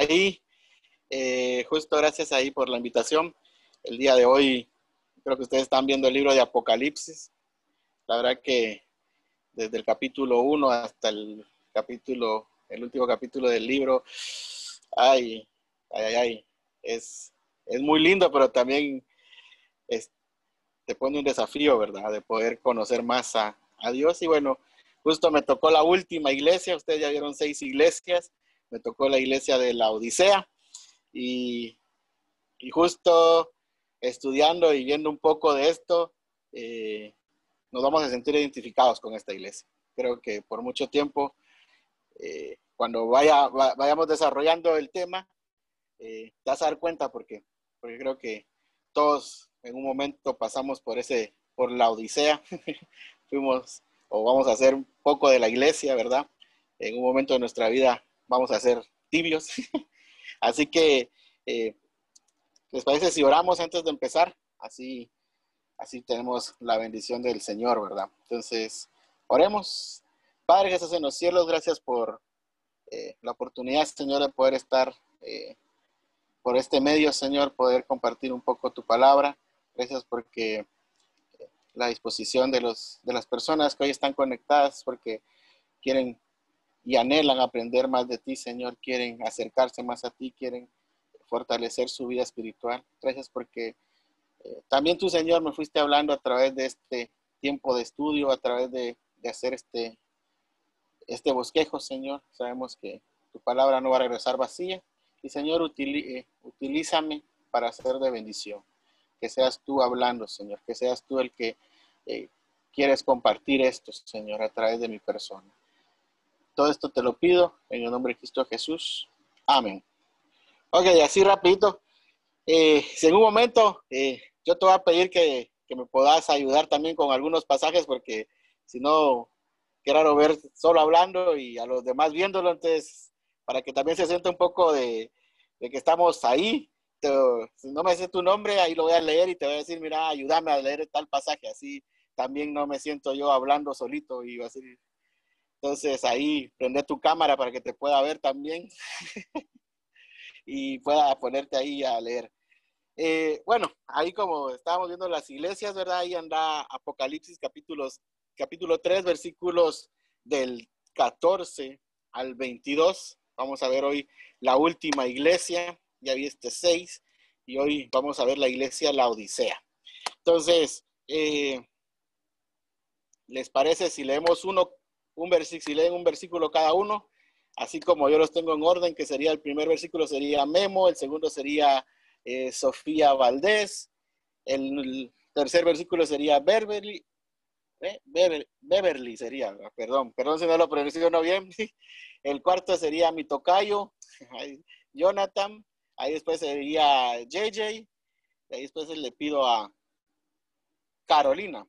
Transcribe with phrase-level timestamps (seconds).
[0.00, 0.42] ahí.
[1.10, 3.34] Eh, justo gracias ahí por la invitación.
[3.82, 4.68] El día de hoy
[5.24, 7.32] creo que ustedes están viendo el libro de Apocalipsis.
[8.06, 8.82] La verdad que
[9.52, 14.04] desde el capítulo 1 hasta el capítulo, el último capítulo del libro,
[14.96, 15.46] ay,
[15.90, 16.46] ay, ay,
[16.82, 17.32] es,
[17.66, 19.04] es muy lindo, pero también
[20.86, 22.10] te pone un desafío, ¿verdad?
[22.10, 24.20] De poder conocer más a, a Dios.
[24.22, 24.58] Y bueno,
[25.04, 28.32] justo me tocó la última iglesia, ustedes ya vieron seis iglesias,
[28.70, 30.48] me tocó la iglesia de la Odisea
[31.12, 31.78] y,
[32.58, 33.52] y justo
[34.00, 36.14] estudiando y viendo un poco de esto,
[36.52, 37.14] eh,
[37.70, 39.68] nos vamos a sentir identificados con esta iglesia.
[39.94, 41.36] Creo que por mucho tiempo,
[42.18, 45.28] eh, cuando vaya, vayamos desarrollando el tema,
[45.98, 47.44] eh, te vas a dar cuenta porque,
[47.80, 48.46] porque creo que
[48.92, 52.42] todos en un momento pasamos por ese, por la odisea,
[53.28, 56.28] fuimos o vamos a hacer un poco de la iglesia, ¿verdad?
[56.78, 59.48] En un momento de nuestra vida vamos a ser tibios.
[60.40, 61.10] Así que,
[61.44, 61.74] eh,
[62.70, 64.34] ¿les parece si oramos antes de empezar?
[64.58, 65.10] Así
[65.80, 68.08] así tenemos la bendición del Señor, ¿verdad?
[68.22, 68.88] Entonces,
[69.26, 70.02] oremos.
[70.46, 72.20] Padre Jesús en los cielos, gracias por
[72.90, 74.92] eh, la oportunidad, Señor, de poder estar
[75.22, 75.56] eh,
[76.42, 79.38] por este medio, Señor, poder compartir un poco tu palabra.
[79.74, 80.66] Gracias porque
[81.74, 85.22] la disposición de, los, de las personas que hoy están conectadas, porque
[85.80, 86.20] quieren
[86.84, 90.68] y anhelan aprender más de ti, Señor, quieren acercarse más a ti, quieren
[91.26, 92.84] fortalecer su vida espiritual.
[93.00, 93.76] Gracias porque
[94.44, 98.36] eh, también tú, Señor, me fuiste hablando a través de este tiempo de estudio, a
[98.36, 98.96] través de,
[99.28, 99.98] hacer este,
[101.06, 102.22] este bosquejo, Señor.
[102.32, 104.82] Sabemos que tu palabra no va a regresar vacía.
[105.22, 108.62] Y, Señor, eh, utilízame para hacer de bendición.
[109.20, 110.60] Que seas tú hablando, Señor.
[110.66, 111.56] Que seas tú el que
[112.06, 112.28] eh,
[112.72, 115.52] quieres compartir esto, Señor, a través de mi persona.
[116.60, 119.08] Todo esto te lo pido en el nombre de Cristo Jesús.
[119.46, 119.82] Amén.
[120.68, 121.80] Ok, así rapidito.
[122.44, 126.94] Eh, si en un momento yo te voy a pedir que, me puedas ayudar también
[126.96, 128.28] con algunos pasajes porque
[128.66, 129.30] si no,
[129.82, 133.10] quiero ver solo hablando y a los demás viéndolo, entonces,
[133.46, 135.10] para que también se sienta un poco de,
[135.60, 136.70] que estamos ahí.
[137.56, 139.58] si no me sé tu nombre, ahí lo voy a leer y te voy a
[139.58, 141.82] decir, mira, ayúdame a leer tal pasaje, así
[142.14, 144.60] también no me siento yo hablando solito y así.
[145.62, 148.68] Entonces ahí prende tu cámara para que te pueda ver también
[150.46, 152.32] y pueda ponerte ahí a leer.
[152.96, 155.98] Eh, bueno, ahí como estábamos viendo las iglesias, ¿verdad?
[155.98, 158.00] Ahí anda Apocalipsis capítulos,
[158.36, 159.90] capítulo 3, versículos
[160.24, 161.80] del 14
[162.12, 163.18] al 22.
[163.36, 164.08] Vamos a ver hoy
[164.40, 167.02] la última iglesia, ya viste seis,
[167.46, 169.62] y hoy vamos a ver la iglesia La Odisea.
[170.18, 171.60] Entonces, eh,
[173.28, 174.70] ¿les parece si leemos uno,
[175.22, 177.08] un versículo, si leen un versículo cada uno?
[177.56, 180.96] Así como yo los tengo en orden, que sería el primer versículo sería Memo, el
[180.96, 181.84] segundo sería
[182.24, 183.90] eh, Sofía Valdés.
[184.44, 187.04] El, tercer versículo sería Beverly,
[187.80, 188.00] eh,
[188.60, 190.68] Beverly sería, perdón, perdón si no lo
[191.10, 191.48] no bien.
[192.22, 193.94] El cuarto sería mi tocayo,
[194.92, 195.64] Jonathan.
[195.96, 197.86] Ahí después sería JJ.
[198.50, 199.72] Ahí después le pido a
[201.06, 201.66] Carolina.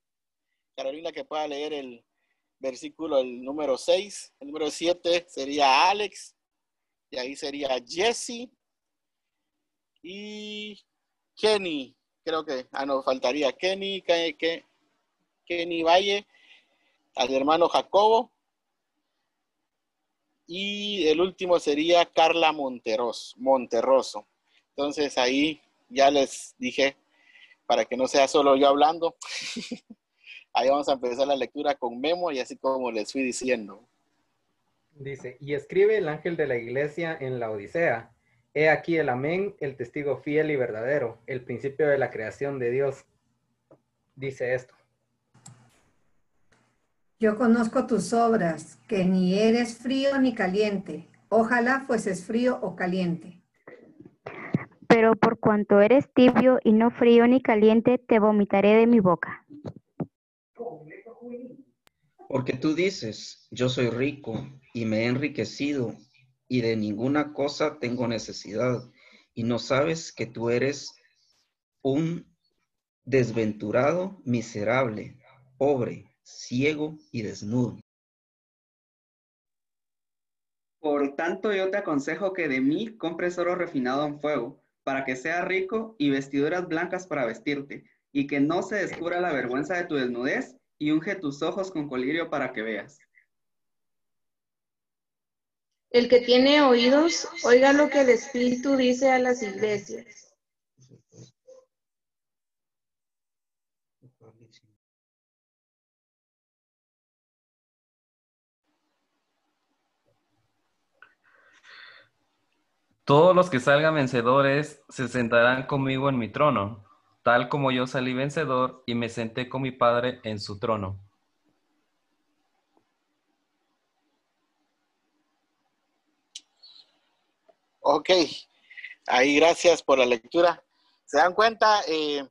[0.76, 2.04] Carolina que pueda leer el
[2.62, 4.34] versículo, el número 6.
[4.40, 6.36] El número 7 sería Alex.
[7.10, 8.50] Y ahí sería Jesse.
[10.04, 10.80] Y
[11.36, 14.66] Kenny, creo que, ah, no, faltaría Kenny, que,
[15.46, 16.26] Kenny Valle,
[17.16, 18.32] al hermano Jacobo.
[20.48, 24.28] Y el último sería Carla Monteros, Monterroso.
[24.70, 26.98] Entonces ahí ya les dije,
[27.66, 29.16] para que no sea solo yo hablando,
[30.54, 33.88] ahí vamos a empezar la lectura con Memo y así como les fui diciendo.
[34.94, 38.12] Dice, y escribe el ángel de la iglesia en la Odisea
[38.54, 42.70] He aquí el amén, el testigo fiel y verdadero, el principio de la creación de
[42.70, 43.06] Dios.
[44.16, 44.76] Dice esto.
[47.18, 51.08] Yo conozco tus obras, que ni eres frío ni caliente.
[51.30, 53.42] Ojalá fueses frío o caliente.
[54.88, 59.46] Pero por cuanto eres tibio y no frío ni caliente, te vomitaré de mi boca.
[62.28, 65.96] Porque tú dices, yo soy rico y me he enriquecido
[66.48, 68.84] y de ninguna cosa tengo necesidad,
[69.34, 70.94] y no sabes que tú eres
[71.82, 72.26] un
[73.06, 75.18] desventurado, miserable,
[75.58, 77.80] pobre, ciego y desnudo.
[80.80, 85.16] Por tanto, yo te aconsejo que de mí compres oro refinado en fuego, para que
[85.16, 89.86] sea rico y vestiduras blancas para vestirte, y que no se descubra la vergüenza de
[89.86, 92.98] tu desnudez, y unge tus ojos con colirio para que veas.
[95.92, 100.36] El que tiene oídos, oiga lo que el Espíritu dice a las iglesias.
[113.04, 116.91] Todos los que salgan vencedores se sentarán conmigo en mi trono,
[117.24, 121.00] tal como yo salí vencedor y me senté con mi Padre en su trono.
[127.84, 128.10] Ok,
[129.08, 130.64] ahí gracias por la lectura.
[131.06, 131.82] ¿Se dan cuenta?
[131.88, 132.26] Eh,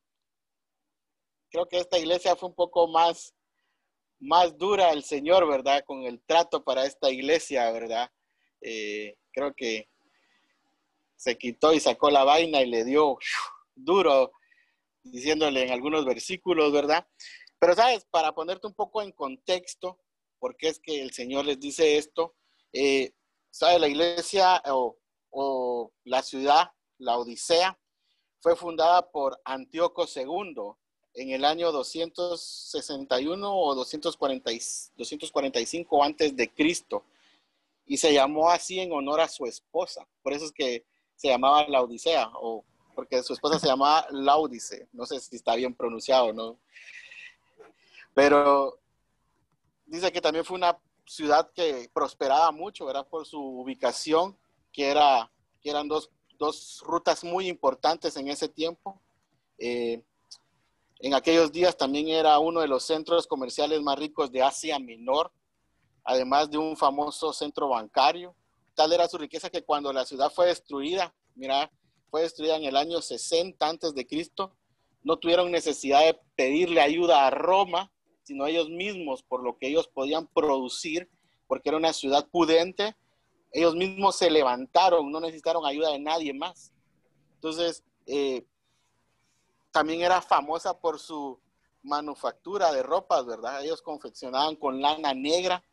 [1.50, 3.34] creo que esta iglesia fue un poco más,
[4.20, 5.84] más dura el Señor, ¿verdad?
[5.84, 8.10] Con el trato para esta iglesia, ¿verdad?
[8.60, 9.88] Eh, creo que
[11.16, 13.18] se quitó y sacó la vaina y le dio
[13.74, 14.32] duro,
[15.02, 17.06] diciéndole en algunos versículos, ¿verdad?
[17.58, 18.06] Pero, ¿sabes?
[18.10, 19.98] Para ponerte un poco en contexto,
[20.38, 22.34] por qué es que el Señor les dice esto,
[22.72, 23.12] eh,
[23.50, 23.80] ¿sabes?
[23.80, 24.96] La iglesia o,
[25.30, 27.78] o la ciudad, la Odisea,
[28.40, 30.74] fue fundada por Antíoco II
[31.14, 34.50] en el año 261 o 240,
[34.96, 37.04] 245 antes de Cristo
[37.86, 40.06] y se llamó así en honor a su esposa.
[40.22, 40.86] Por eso es que
[41.16, 42.64] se llamaba la Odisea o
[42.94, 44.88] porque su esposa se llamaba Laudice.
[44.92, 46.58] No sé si está bien pronunciado, ¿no?
[48.14, 48.78] Pero
[49.86, 53.06] dice que también fue una ciudad que prosperaba mucho, ¿verdad?
[53.06, 54.36] Por su ubicación,
[54.72, 59.00] que, era, que eran dos, dos rutas muy importantes en ese tiempo.
[59.58, 60.02] Eh,
[61.00, 65.32] en aquellos días también era uno de los centros comerciales más ricos de Asia Menor,
[66.04, 68.34] además de un famoso centro bancario.
[68.74, 71.70] Tal era su riqueza que cuando la ciudad fue destruida, mira,
[72.10, 74.54] fue destruida en el año 60 antes de Cristo,
[75.02, 77.90] no tuvieron necesidad de pedirle ayuda a Roma,
[78.22, 81.08] sino ellos mismos, por lo que ellos podían producir,
[81.46, 82.94] porque era una ciudad pudente,
[83.52, 86.72] ellos mismos se levantaron, no necesitaron ayuda de nadie más.
[87.34, 88.44] Entonces, eh,
[89.72, 91.40] también era famosa por su
[91.82, 93.64] manufactura de ropas, ¿verdad?
[93.64, 95.64] Ellos confeccionaban con lana negra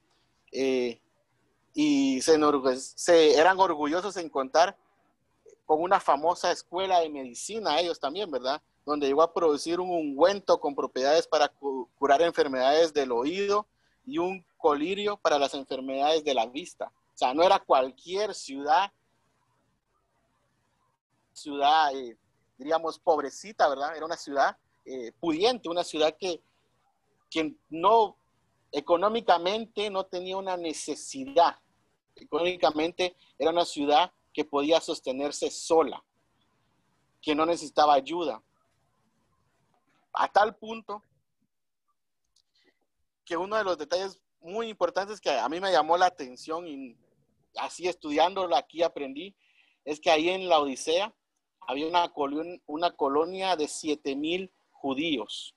[0.51, 1.01] eh,
[1.73, 2.39] y se,
[2.77, 4.77] se, eran orgullosos en contar
[5.67, 8.61] con una famosa escuela de medicina, ellos también, ¿verdad?
[8.85, 13.67] Donde llegó a producir un ungüento con propiedades para curar enfermedades del oído
[14.05, 16.85] y un colirio para las enfermedades de la vista.
[17.13, 18.93] O sea, no era cualquier ciudad,
[21.33, 22.17] ciudad, eh,
[22.57, 23.93] diríamos, pobrecita, ¿verdad?
[23.93, 24.55] Era una ciudad
[24.85, 26.39] eh, pudiente, una ciudad que,
[27.29, 28.15] que no,
[28.71, 31.57] económicamente no tenía una necesidad.
[32.15, 36.05] Económicamente era una ciudad que podía sostenerse sola,
[37.19, 38.43] que no necesitaba ayuda.
[40.13, 41.01] A tal punto
[43.25, 46.95] que uno de los detalles muy importantes que a mí me llamó la atención y
[47.55, 49.35] así estudiándolo aquí aprendí,
[49.83, 51.11] es que ahí en la Odisea
[51.61, 55.55] había una, colonia, una colonia de 7000 judíos.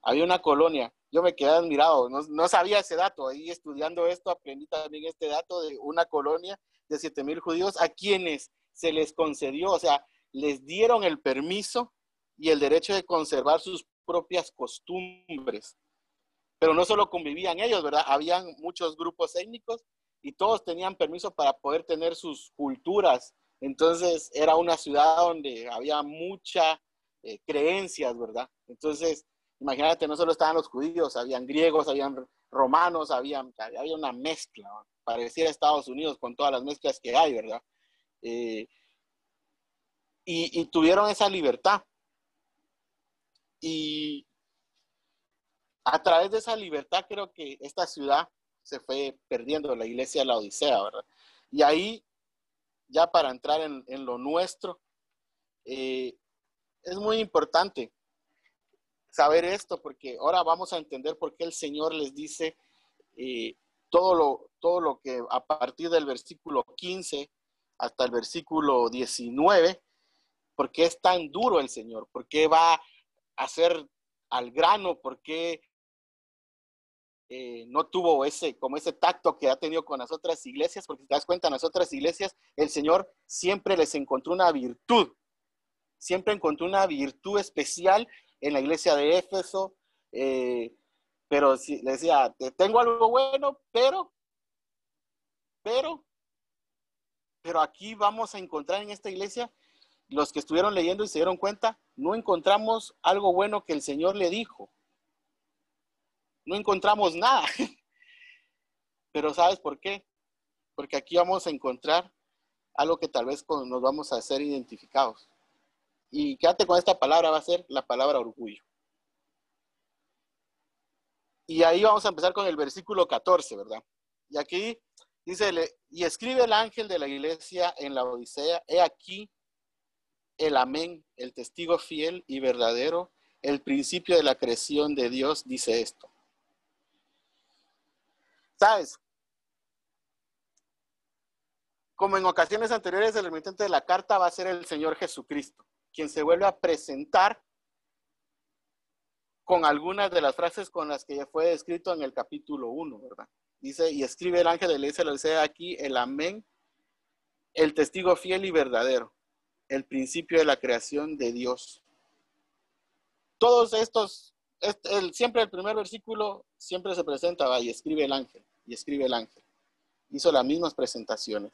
[0.00, 0.94] Había una colonia.
[1.10, 3.28] Yo me quedé admirado, no, no, sabía ese dato.
[3.28, 6.58] Ahí estudiando esto aprendí también este dato de una colonia
[6.92, 11.92] de siete mil judíos a quienes se les concedió, o sea, les dieron el permiso
[12.38, 15.76] y el derecho de conservar sus propias costumbres.
[16.58, 18.04] Pero no solo convivían ellos, ¿verdad?
[18.06, 19.84] Habían muchos grupos étnicos
[20.22, 23.34] y todos tenían permiso para poder tener sus culturas.
[23.60, 26.80] Entonces era una ciudad donde había mucha
[27.22, 28.48] eh, creencias, ¿verdad?
[28.68, 29.24] Entonces,
[29.60, 34.68] imagínate, no solo estaban los judíos, habían griegos, habían romanos, había, había una mezcla,
[35.04, 37.62] parecía Estados Unidos con todas las mezclas que hay, ¿verdad?
[38.22, 38.68] Eh,
[40.24, 41.82] y, tuvieron esa libertad.
[43.60, 44.26] Y
[45.84, 48.28] a través de esa libertad creo que esta ciudad
[48.62, 51.04] se fue perdiendo, la iglesia de la Odisea, ¿verdad?
[51.50, 52.04] Y ahí,
[52.88, 54.80] ya para entrar en, lo nuestro,
[55.64, 56.16] eh,
[56.82, 57.92] es muy importante
[59.10, 62.56] saber esto, porque ahora vamos a entender por qué el Señor les dice
[63.16, 63.56] eh,
[63.92, 67.30] todo, lo, todo lo que a partir del versículo 15
[67.78, 69.82] hasta el versículo 19,
[70.56, 72.82] por qué es tan duro el Señor, por qué va a
[73.36, 73.86] hacer
[74.30, 75.60] al grano, por qué
[77.28, 81.02] eh, no tuvo ese, como ese tacto que ha tenido con las otras iglesias, porque
[81.02, 85.12] si te das cuenta, en las otras iglesias el Señor siempre les encontró una virtud,
[85.98, 88.08] siempre encontró una virtud especial
[88.40, 89.74] en la iglesia de Éfeso,
[90.12, 90.74] eh,
[91.32, 94.12] pero si le decía, tengo algo bueno, pero,
[95.62, 96.04] pero,
[97.40, 99.50] pero aquí vamos a encontrar en esta iglesia,
[100.08, 104.14] los que estuvieron leyendo y se dieron cuenta, no encontramos algo bueno que el Señor
[104.14, 104.70] le dijo.
[106.44, 107.46] No encontramos nada.
[109.10, 110.04] Pero ¿sabes por qué?
[110.74, 112.12] porque aquí vamos a encontrar
[112.74, 115.30] algo que tal vez nos vamos a hacer identificados.
[116.10, 118.62] Y quédate con esta palabra, va a ser la palabra orgullo.
[121.52, 123.84] Y ahí vamos a empezar con el versículo 14, ¿verdad?
[124.30, 124.80] Y aquí
[125.22, 125.50] dice,
[125.90, 129.30] y escribe el ángel de la iglesia en la Odisea, he aquí
[130.38, 135.82] el amén, el testigo fiel y verdadero, el principio de la creación de Dios, dice
[135.82, 136.10] esto.
[138.58, 138.98] ¿Sabes?
[141.94, 145.66] Como en ocasiones anteriores, el remitente de la carta va a ser el Señor Jesucristo,
[145.92, 147.44] quien se vuelve a presentar
[149.44, 152.98] con algunas de las frases con las que ya fue descrito en el capítulo 1,
[153.00, 153.28] ¿verdad?
[153.60, 156.44] Dice, y escribe el ángel de la iglesia, lo dice aquí, el amén,
[157.54, 159.12] el testigo fiel y verdadero,
[159.68, 161.82] el principio de la creación de Dios.
[163.38, 168.12] Todos estos, este- el, siempre el primer versículo siempre se presenta, va, y escribe el
[168.12, 169.42] ángel, y escribe el ángel.
[170.10, 171.52] Hizo las mismas presentaciones.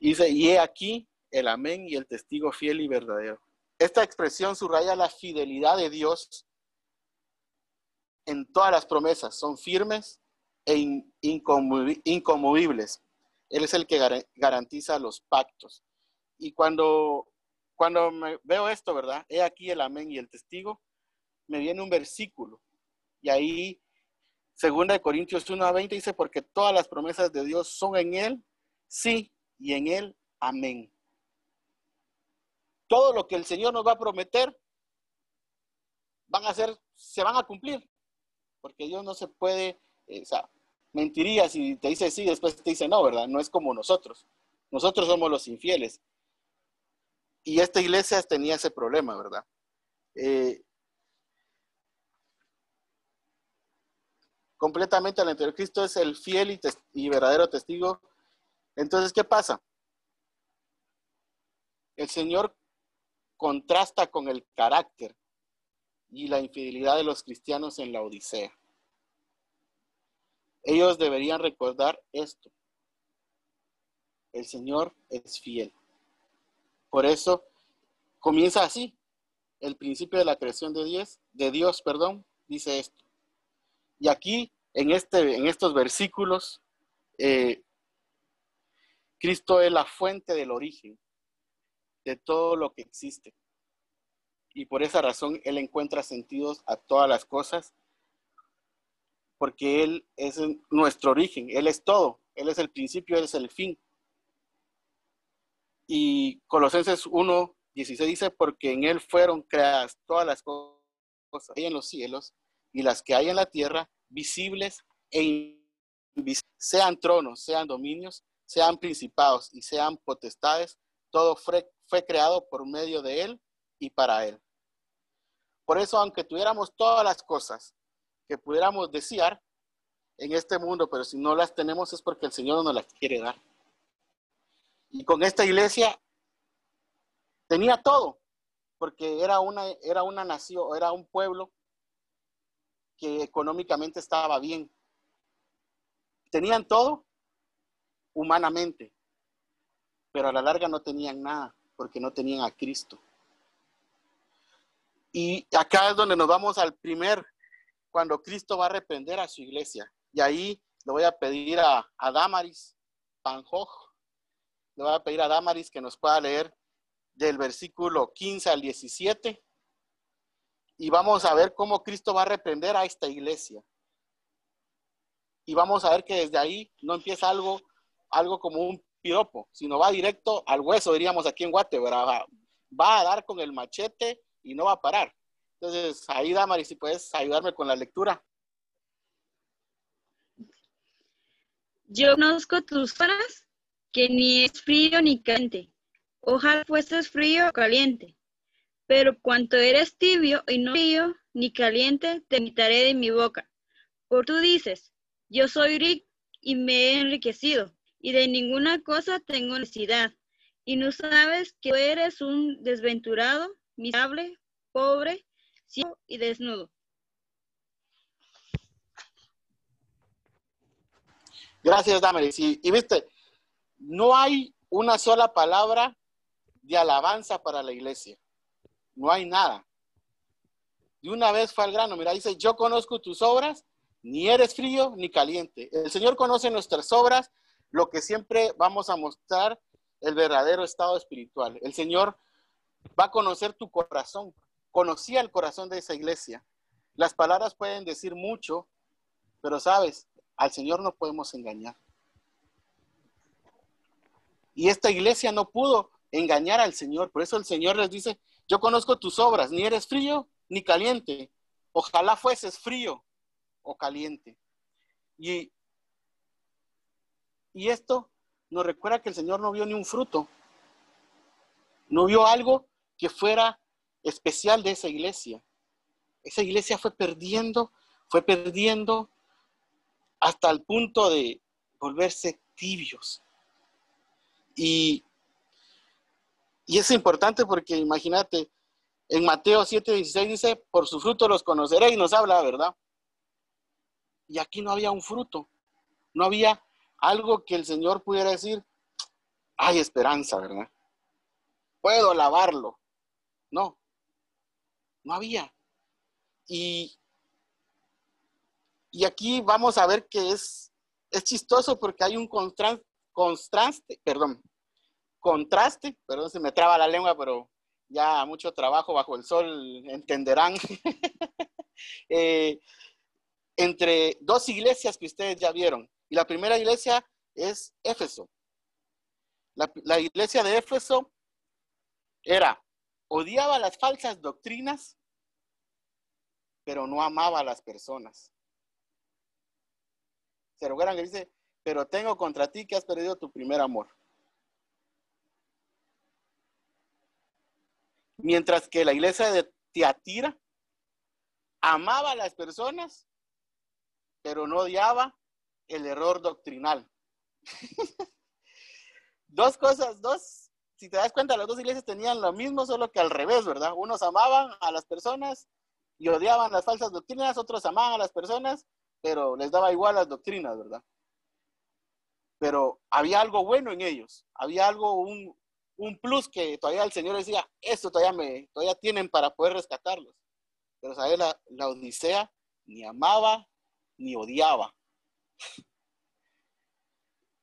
[0.00, 3.40] Dice, y he aquí el amén y el testigo fiel y verdadero.
[3.78, 6.46] Esta expresión subraya la fidelidad de Dios
[8.26, 9.34] en todas las promesas.
[9.38, 10.20] Son firmes
[10.64, 13.02] e in- incomovi- inconmovibles.
[13.48, 15.82] Él es el que gar- garantiza los pactos.
[16.38, 17.28] Y cuando,
[17.76, 19.24] cuando me veo esto, ¿verdad?
[19.28, 20.82] He aquí el amén y el testigo,
[21.46, 22.60] me viene un versículo.
[23.22, 23.80] Y ahí,
[24.54, 28.14] segunda de Corintios 1 a 20 dice, porque todas las promesas de Dios son en
[28.14, 28.44] Él,
[28.88, 30.92] sí, y en Él, amén.
[32.88, 34.56] Todo lo que el Señor nos va a prometer,
[36.28, 37.88] van a ser, se van a cumplir.
[38.66, 40.50] Porque Dios no se puede, eh, o sea,
[40.92, 43.28] mentiría si te dice sí, después te dice no, ¿verdad?
[43.28, 44.26] No es como nosotros.
[44.72, 46.02] Nosotros somos los infieles.
[47.44, 49.46] Y esta iglesia tenía ese problema, ¿verdad?
[50.16, 50.64] Eh,
[54.56, 55.54] completamente al interior.
[55.54, 56.60] Cristo es el fiel y,
[56.92, 58.00] y verdadero testigo.
[58.74, 59.62] Entonces, ¿qué pasa?
[61.94, 62.52] El Señor
[63.36, 65.16] contrasta con el carácter
[66.10, 68.52] y la infidelidad de los cristianos en la Odisea.
[70.62, 72.50] Ellos deberían recordar esto.
[74.32, 75.72] El Señor es fiel.
[76.90, 77.44] Por eso
[78.18, 78.96] comienza así.
[79.60, 83.04] El principio de la creación de Dios, de Dios, perdón, dice esto.
[83.98, 86.60] Y aquí, en, este, en estos versículos,
[87.18, 87.62] eh,
[89.18, 90.98] Cristo es la fuente del origen
[92.04, 93.34] de todo lo que existe.
[94.56, 97.74] Y por esa razón Él encuentra sentidos a todas las cosas,
[99.36, 103.50] porque Él es nuestro origen, Él es todo, Él es el principio, Él es el
[103.50, 103.78] fin.
[105.86, 110.80] Y Colosenses 1, 16 dice, porque en Él fueron creadas todas las cosas
[111.54, 112.32] que hay en los cielos
[112.72, 115.60] y las que hay en la tierra, visibles e
[116.14, 120.78] invisibles, sean tronos, sean dominios, sean principados y sean potestades,
[121.10, 123.40] todo fue, fue creado por medio de Él
[123.78, 124.40] y para Él.
[125.66, 127.74] Por eso, aunque tuviéramos todas las cosas
[128.28, 129.42] que pudiéramos desear
[130.16, 132.86] en este mundo, pero si no las tenemos es porque el Señor no nos las
[132.94, 133.38] quiere dar.
[134.90, 136.00] Y con esta iglesia
[137.48, 138.20] tenía todo,
[138.78, 141.50] porque era una, era una nación, era un pueblo
[142.96, 144.70] que económicamente estaba bien.
[146.30, 147.04] Tenían todo
[148.14, 148.92] humanamente,
[150.12, 153.00] pero a la larga no tenían nada, porque no tenían a Cristo.
[155.18, 157.24] Y acá es donde nos vamos al primer,
[157.90, 159.90] cuando Cristo va a reprender a su iglesia.
[160.12, 162.76] Y ahí le voy a pedir a, a Damaris
[163.22, 163.66] Panjoj,
[164.74, 166.54] le voy a pedir a Damaris que nos pueda leer
[167.14, 169.42] del versículo 15 al 17.
[170.76, 173.64] Y vamos a ver cómo Cristo va a reprender a esta iglesia.
[175.46, 177.62] Y vamos a ver que desde ahí no empieza algo,
[178.10, 182.26] algo como un piropo, sino va directo al hueso, diríamos aquí en Guate, ¿verdad?
[182.78, 185.12] Va, a dar con el machete y no va a parar.
[185.60, 188.24] Entonces, ahí, Damaris, si puedes ayudarme con la lectura.
[191.88, 193.46] Yo conozco tus obras,
[193.92, 195.72] que ni es frío ni caliente.
[196.20, 198.16] Ojalá fueses frío o caliente.
[198.86, 203.50] Pero cuanto eres tibio y no frío ni caliente, te quitaré de mi boca.
[204.08, 204.92] Por tú dices,
[205.28, 206.06] yo soy rico
[206.40, 210.12] y me he enriquecido, y de ninguna cosa tengo necesidad.
[210.64, 214.38] Y no sabes que eres un desventurado, miserable,
[214.72, 215.26] pobre,
[215.66, 216.70] ciego y desnudo.
[221.62, 222.38] Gracias, Damaris.
[222.38, 223.08] Y, viste,
[223.78, 225.96] no hay una sola palabra
[226.62, 228.16] de alabanza para la iglesia.
[228.94, 229.66] No hay nada.
[231.02, 231.96] De una vez fue al grano.
[231.96, 233.64] Mira, dice, yo conozco tus obras,
[234.02, 235.68] ni eres frío ni caliente.
[235.72, 237.32] El Señor conoce nuestras obras,
[237.70, 239.60] lo que siempre vamos a mostrar
[240.00, 241.58] el verdadero estado espiritual.
[241.62, 242.16] El Señor
[242.98, 244.34] va a conocer tu corazón.
[244.70, 246.44] Conocía el corazón de esa iglesia.
[246.94, 248.68] Las palabras pueden decir mucho,
[249.40, 251.76] pero sabes, al Señor no podemos engañar.
[254.54, 257.10] Y esta iglesia no pudo engañar al Señor.
[257.10, 261.30] Por eso el Señor les dice, yo conozco tus obras, ni eres frío ni caliente.
[261.72, 263.04] Ojalá fueses frío
[263.62, 264.38] o caliente.
[265.18, 265.52] Y,
[267.52, 268.10] y esto
[268.48, 270.28] nos recuerda que el Señor no vio ni un fruto.
[271.88, 272.66] No vio algo
[272.96, 273.60] que fuera
[274.02, 275.42] especial de esa iglesia.
[276.22, 277.72] Esa iglesia fue perdiendo,
[278.08, 279.10] fue perdiendo
[280.20, 281.40] hasta el punto de
[281.78, 283.22] volverse tibios.
[284.54, 285.04] Y,
[286.66, 288.50] y es importante porque imagínate,
[289.08, 292.74] en Mateo 7:16 dice, por su fruto los conoceréis, nos habla, ¿verdad?
[294.28, 295.48] Y aquí no había un fruto,
[296.14, 296.60] no había
[296.98, 298.64] algo que el Señor pudiera decir,
[299.56, 300.68] hay esperanza, ¿verdad?
[301.80, 302.80] Puedo lavarlo.
[303.56, 303.78] No,
[305.02, 305.50] no había.
[306.46, 306.94] Y,
[308.90, 310.70] y aquí vamos a ver que es,
[311.10, 314.42] es chistoso porque hay un contraste, contraste, perdón,
[315.20, 317.50] contraste, perdón, se me traba la lengua, pero
[317.88, 320.54] ya mucho trabajo bajo el sol, entenderán,
[322.10, 322.60] eh,
[323.56, 325.88] entre dos iglesias que ustedes ya vieron.
[326.10, 327.02] Y la primera iglesia
[327.34, 328.28] es Éfeso.
[329.54, 331.10] La, la iglesia de Éfeso
[332.22, 332.62] era,
[333.08, 334.96] odiaba las falsas doctrinas,
[336.64, 338.32] pero no amaba a las personas.
[340.58, 341.30] Se que dice,
[341.62, 343.94] pero tengo contra ti que has perdido tu primer amor.
[348.18, 350.38] Mientras que la iglesia de Tiatira
[351.60, 353.06] amaba a las personas,
[354.22, 355.16] pero no odiaba
[355.68, 356.90] el error doctrinal.
[359.28, 360.45] dos cosas, dos,
[360.76, 363.72] si te das cuenta, las dos iglesias tenían lo mismo, solo que al revés, ¿verdad?
[363.74, 365.48] Unos amaban a las personas
[365.98, 368.66] y odiaban las falsas doctrinas, otros amaban a las personas,
[369.00, 370.82] pero les daba igual las doctrinas, ¿verdad?
[372.38, 375.34] Pero había algo bueno en ellos, había algo, un,
[375.78, 380.14] un plus que todavía el Señor decía, esto todavía, me, todavía tienen para poder rescatarlos.
[380.80, 381.18] Pero, ¿sabes?
[381.18, 382.30] La, la Odisea
[382.66, 383.48] ni amaba
[383.96, 384.74] ni odiaba.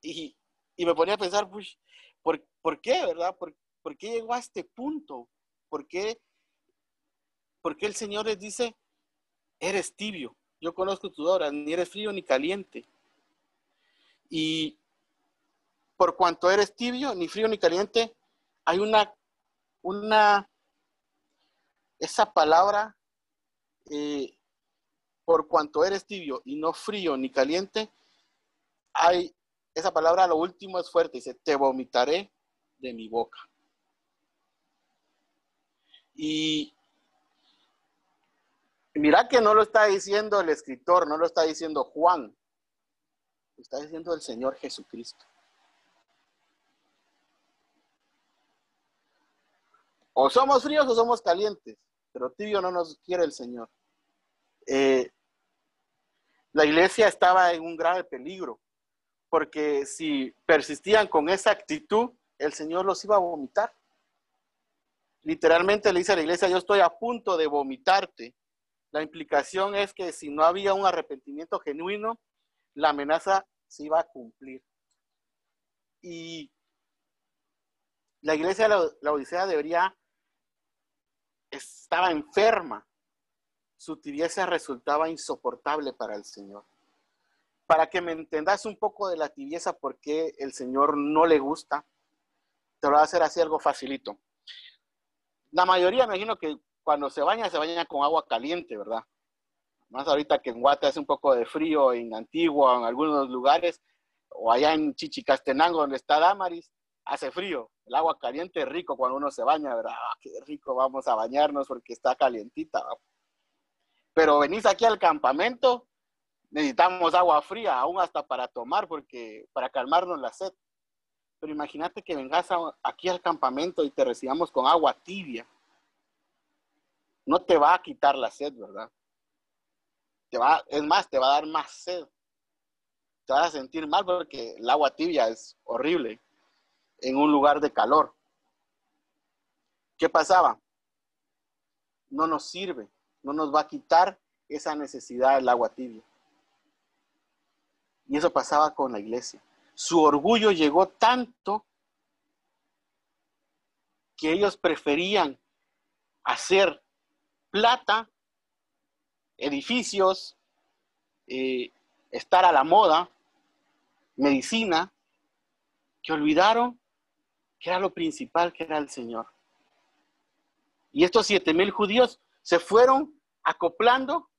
[0.06, 0.36] Y,
[0.76, 1.80] y me ponía a pensar, pues,
[2.22, 3.36] ¿por, ¿por qué, verdad?
[3.38, 5.30] ¿Por, ¿Por, qué llegó a este punto?
[5.70, 6.20] ¿Por qué,
[7.62, 8.76] ¿Por qué el Señor les dice,
[9.60, 10.36] eres tibio?
[10.60, 12.88] Yo conozco tus obras, ni eres frío ni caliente.
[14.30, 14.80] Y
[15.98, 18.16] por cuanto eres tibio, ni frío ni caliente,
[18.66, 19.14] hay una,
[19.82, 20.50] una,
[22.00, 22.98] esa palabra,
[23.92, 24.38] eh,
[25.26, 27.92] por cuanto eres tibio y no frío ni caliente,
[28.94, 29.36] hay
[29.76, 32.32] esa palabra, lo último es fuerte, dice, te vomitaré
[32.84, 33.40] de mi boca.
[36.16, 36.72] Y
[38.94, 42.36] mira que no lo está diciendo el escritor, no lo está diciendo Juan,
[43.56, 45.26] lo está diciendo el Señor Jesucristo.
[50.14, 51.78] O somos fríos o somos calientes,
[52.12, 53.70] pero tibio no nos quiere el Señor.
[54.68, 55.10] Eh,
[56.52, 58.60] la iglesia estaba en un grave peligro
[59.30, 62.12] porque si persistían con esa actitud,
[62.44, 63.76] el Señor los iba a vomitar.
[65.22, 68.36] Literalmente le dice a la iglesia, yo estoy a punto de vomitarte.
[68.92, 72.20] La implicación es que si no había un arrepentimiento genuino,
[72.76, 74.64] la amenaza se iba a cumplir.
[76.02, 76.52] Y
[78.22, 79.98] la iglesia de la, Odisea debería,
[81.50, 82.86] estaba enferma.
[83.78, 86.66] Su tibieza resultaba insoportable para el Señor
[87.66, 91.86] para que me entendas un poco de la tibieza, porque el Señor no le gusta,
[92.84, 94.20] te lo voy a hacer así algo facilito.
[95.52, 99.02] La mayoría, me imagino que cuando se baña, se baña con agua caliente, ¿verdad?
[99.88, 103.82] Más ahorita que en Guate hace un poco de frío, en Antigua, en algunos lugares,
[104.28, 106.70] o allá en Chichicastenango, donde está Damaris,
[107.06, 107.72] hace frío.
[107.86, 109.94] El agua caliente es rico cuando uno se baña, ¿verdad?
[109.96, 112.84] Ah, qué rico, vamos a bañarnos porque está calientita.
[114.14, 115.88] Pero venís aquí al campamento
[116.54, 120.54] necesitamos agua fría, aún hasta para tomar, porque para calmarnos la sed.
[121.44, 122.48] Pero imagínate que vengas
[122.82, 125.46] aquí al campamento y te recibamos con agua tibia.
[127.26, 128.90] No te va a quitar la sed, ¿verdad?
[130.30, 132.08] Te va, es más, te va a dar más sed.
[133.26, 136.22] Te vas a sentir mal porque el agua tibia es horrible
[137.00, 138.16] en un lugar de calor.
[139.98, 140.58] ¿Qué pasaba?
[142.10, 142.88] No nos sirve,
[143.22, 146.04] no nos va a quitar esa necesidad del agua tibia.
[148.08, 149.44] Y eso pasaba con la iglesia.
[149.76, 151.66] Su orgullo llegó tanto
[154.16, 155.40] que ellos preferían
[156.24, 156.82] hacer
[157.50, 158.10] plata,
[159.38, 160.38] edificios,
[161.28, 161.72] eh,
[162.12, 163.10] estar a la moda,
[164.16, 164.94] medicina,
[166.02, 166.80] que olvidaron
[167.60, 169.28] que era lo principal, que era el Señor.
[170.92, 174.30] Y estos siete mil judíos se fueron acoplando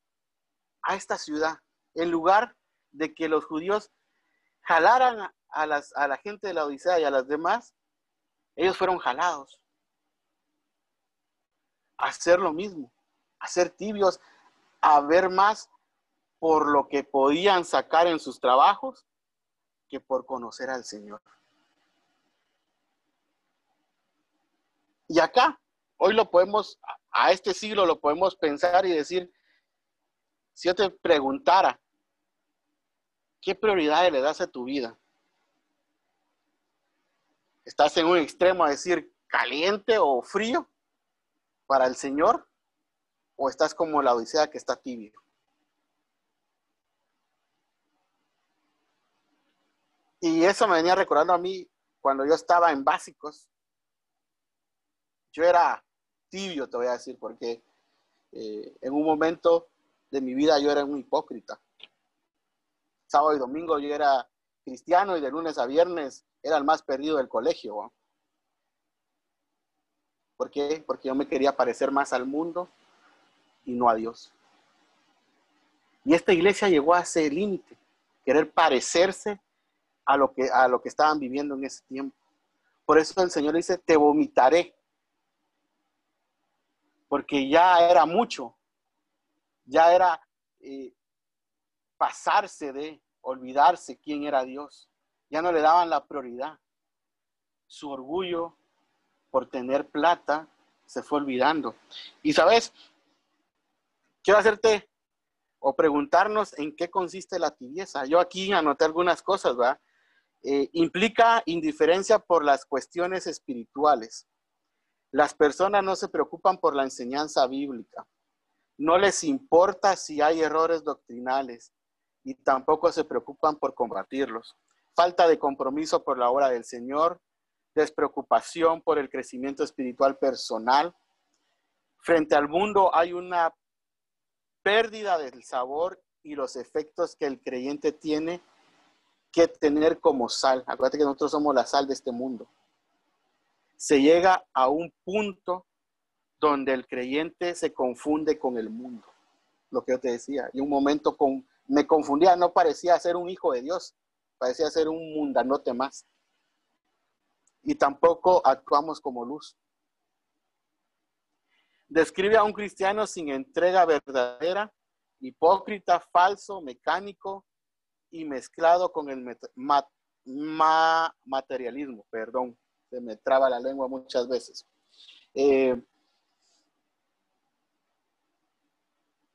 [0.82, 1.58] a esta ciudad,
[1.94, 2.54] en lugar
[2.92, 3.90] de que los judíos
[4.64, 7.74] jalaran a, las, a la gente de la Odisea y a las demás,
[8.56, 9.60] ellos fueron jalados
[11.96, 12.92] a hacer lo mismo,
[13.38, 14.20] a ser tibios,
[14.80, 15.70] a ver más
[16.38, 19.06] por lo que podían sacar en sus trabajos
[19.88, 21.22] que por conocer al Señor.
[25.06, 25.60] Y acá,
[25.98, 26.78] hoy lo podemos,
[27.10, 29.32] a este siglo lo podemos pensar y decir,
[30.54, 31.80] si yo te preguntara,
[33.44, 34.98] ¿qué prioridades le das a tu vida?
[37.64, 40.68] ¿Estás en un extremo a decir caliente o frío
[41.66, 42.48] para el Señor?
[43.36, 45.12] ¿O estás como la Odisea que está tibio?
[50.20, 51.68] Y eso me venía recordando a mí
[52.00, 53.46] cuando yo estaba en básicos.
[55.32, 55.84] Yo era
[56.30, 57.62] tibio, te voy a decir, porque
[58.32, 59.68] eh, en un momento
[60.10, 61.60] de mi vida yo era un hipócrita.
[63.14, 64.28] Sábado y domingo yo era
[64.64, 67.92] cristiano y de lunes a viernes era el más perdido del colegio.
[70.36, 70.82] ¿Por qué?
[70.84, 72.68] Porque yo me quería parecer más al mundo
[73.64, 74.32] y no a Dios.
[76.04, 77.78] Y esta iglesia llegó a ese límite,
[78.24, 79.40] querer parecerse
[80.04, 82.16] a lo, que, a lo que estaban viviendo en ese tiempo.
[82.84, 84.74] Por eso el Señor dice, te vomitaré.
[87.08, 88.56] Porque ya era mucho,
[89.66, 90.20] ya era
[90.58, 90.92] eh,
[91.96, 94.88] pasarse de olvidarse quién era Dios.
[95.30, 96.58] Ya no le daban la prioridad.
[97.66, 98.56] Su orgullo
[99.30, 100.48] por tener plata
[100.86, 101.74] se fue olvidando.
[102.22, 102.72] Y sabes,
[104.22, 104.88] quiero hacerte
[105.58, 108.04] o preguntarnos en qué consiste la tibieza.
[108.04, 109.80] Yo aquí anoté algunas cosas, ¿verdad?
[110.42, 114.28] Eh, implica indiferencia por las cuestiones espirituales.
[115.10, 118.06] Las personas no se preocupan por la enseñanza bíblica.
[118.76, 121.72] No les importa si hay errores doctrinales
[122.24, 124.56] y tampoco se preocupan por combatirlos.
[124.96, 127.20] Falta de compromiso por la obra del Señor,
[127.74, 130.94] despreocupación por el crecimiento espiritual personal.
[131.98, 133.54] Frente al mundo hay una
[134.62, 138.40] pérdida del sabor y los efectos que el creyente tiene
[139.30, 140.64] que tener como sal.
[140.66, 142.46] Acuérdate que nosotros somos la sal de este mundo.
[143.76, 145.66] Se llega a un punto
[146.40, 149.06] donde el creyente se confunde con el mundo.
[149.70, 150.48] Lo que yo te decía.
[150.52, 153.94] Y un momento con, me confundía, no parecía ser un hijo de Dios,
[154.38, 156.06] parecía ser un mundanote más.
[157.62, 159.56] Y tampoco actuamos como luz.
[161.88, 164.72] Describe a un cristiano sin entrega verdadera,
[165.20, 167.44] hipócrita, falso, mecánico,
[168.14, 169.36] y mezclado con el
[171.24, 172.56] materialismo, perdón,
[172.88, 174.64] se me traba la lengua muchas veces.
[175.34, 175.76] Eh,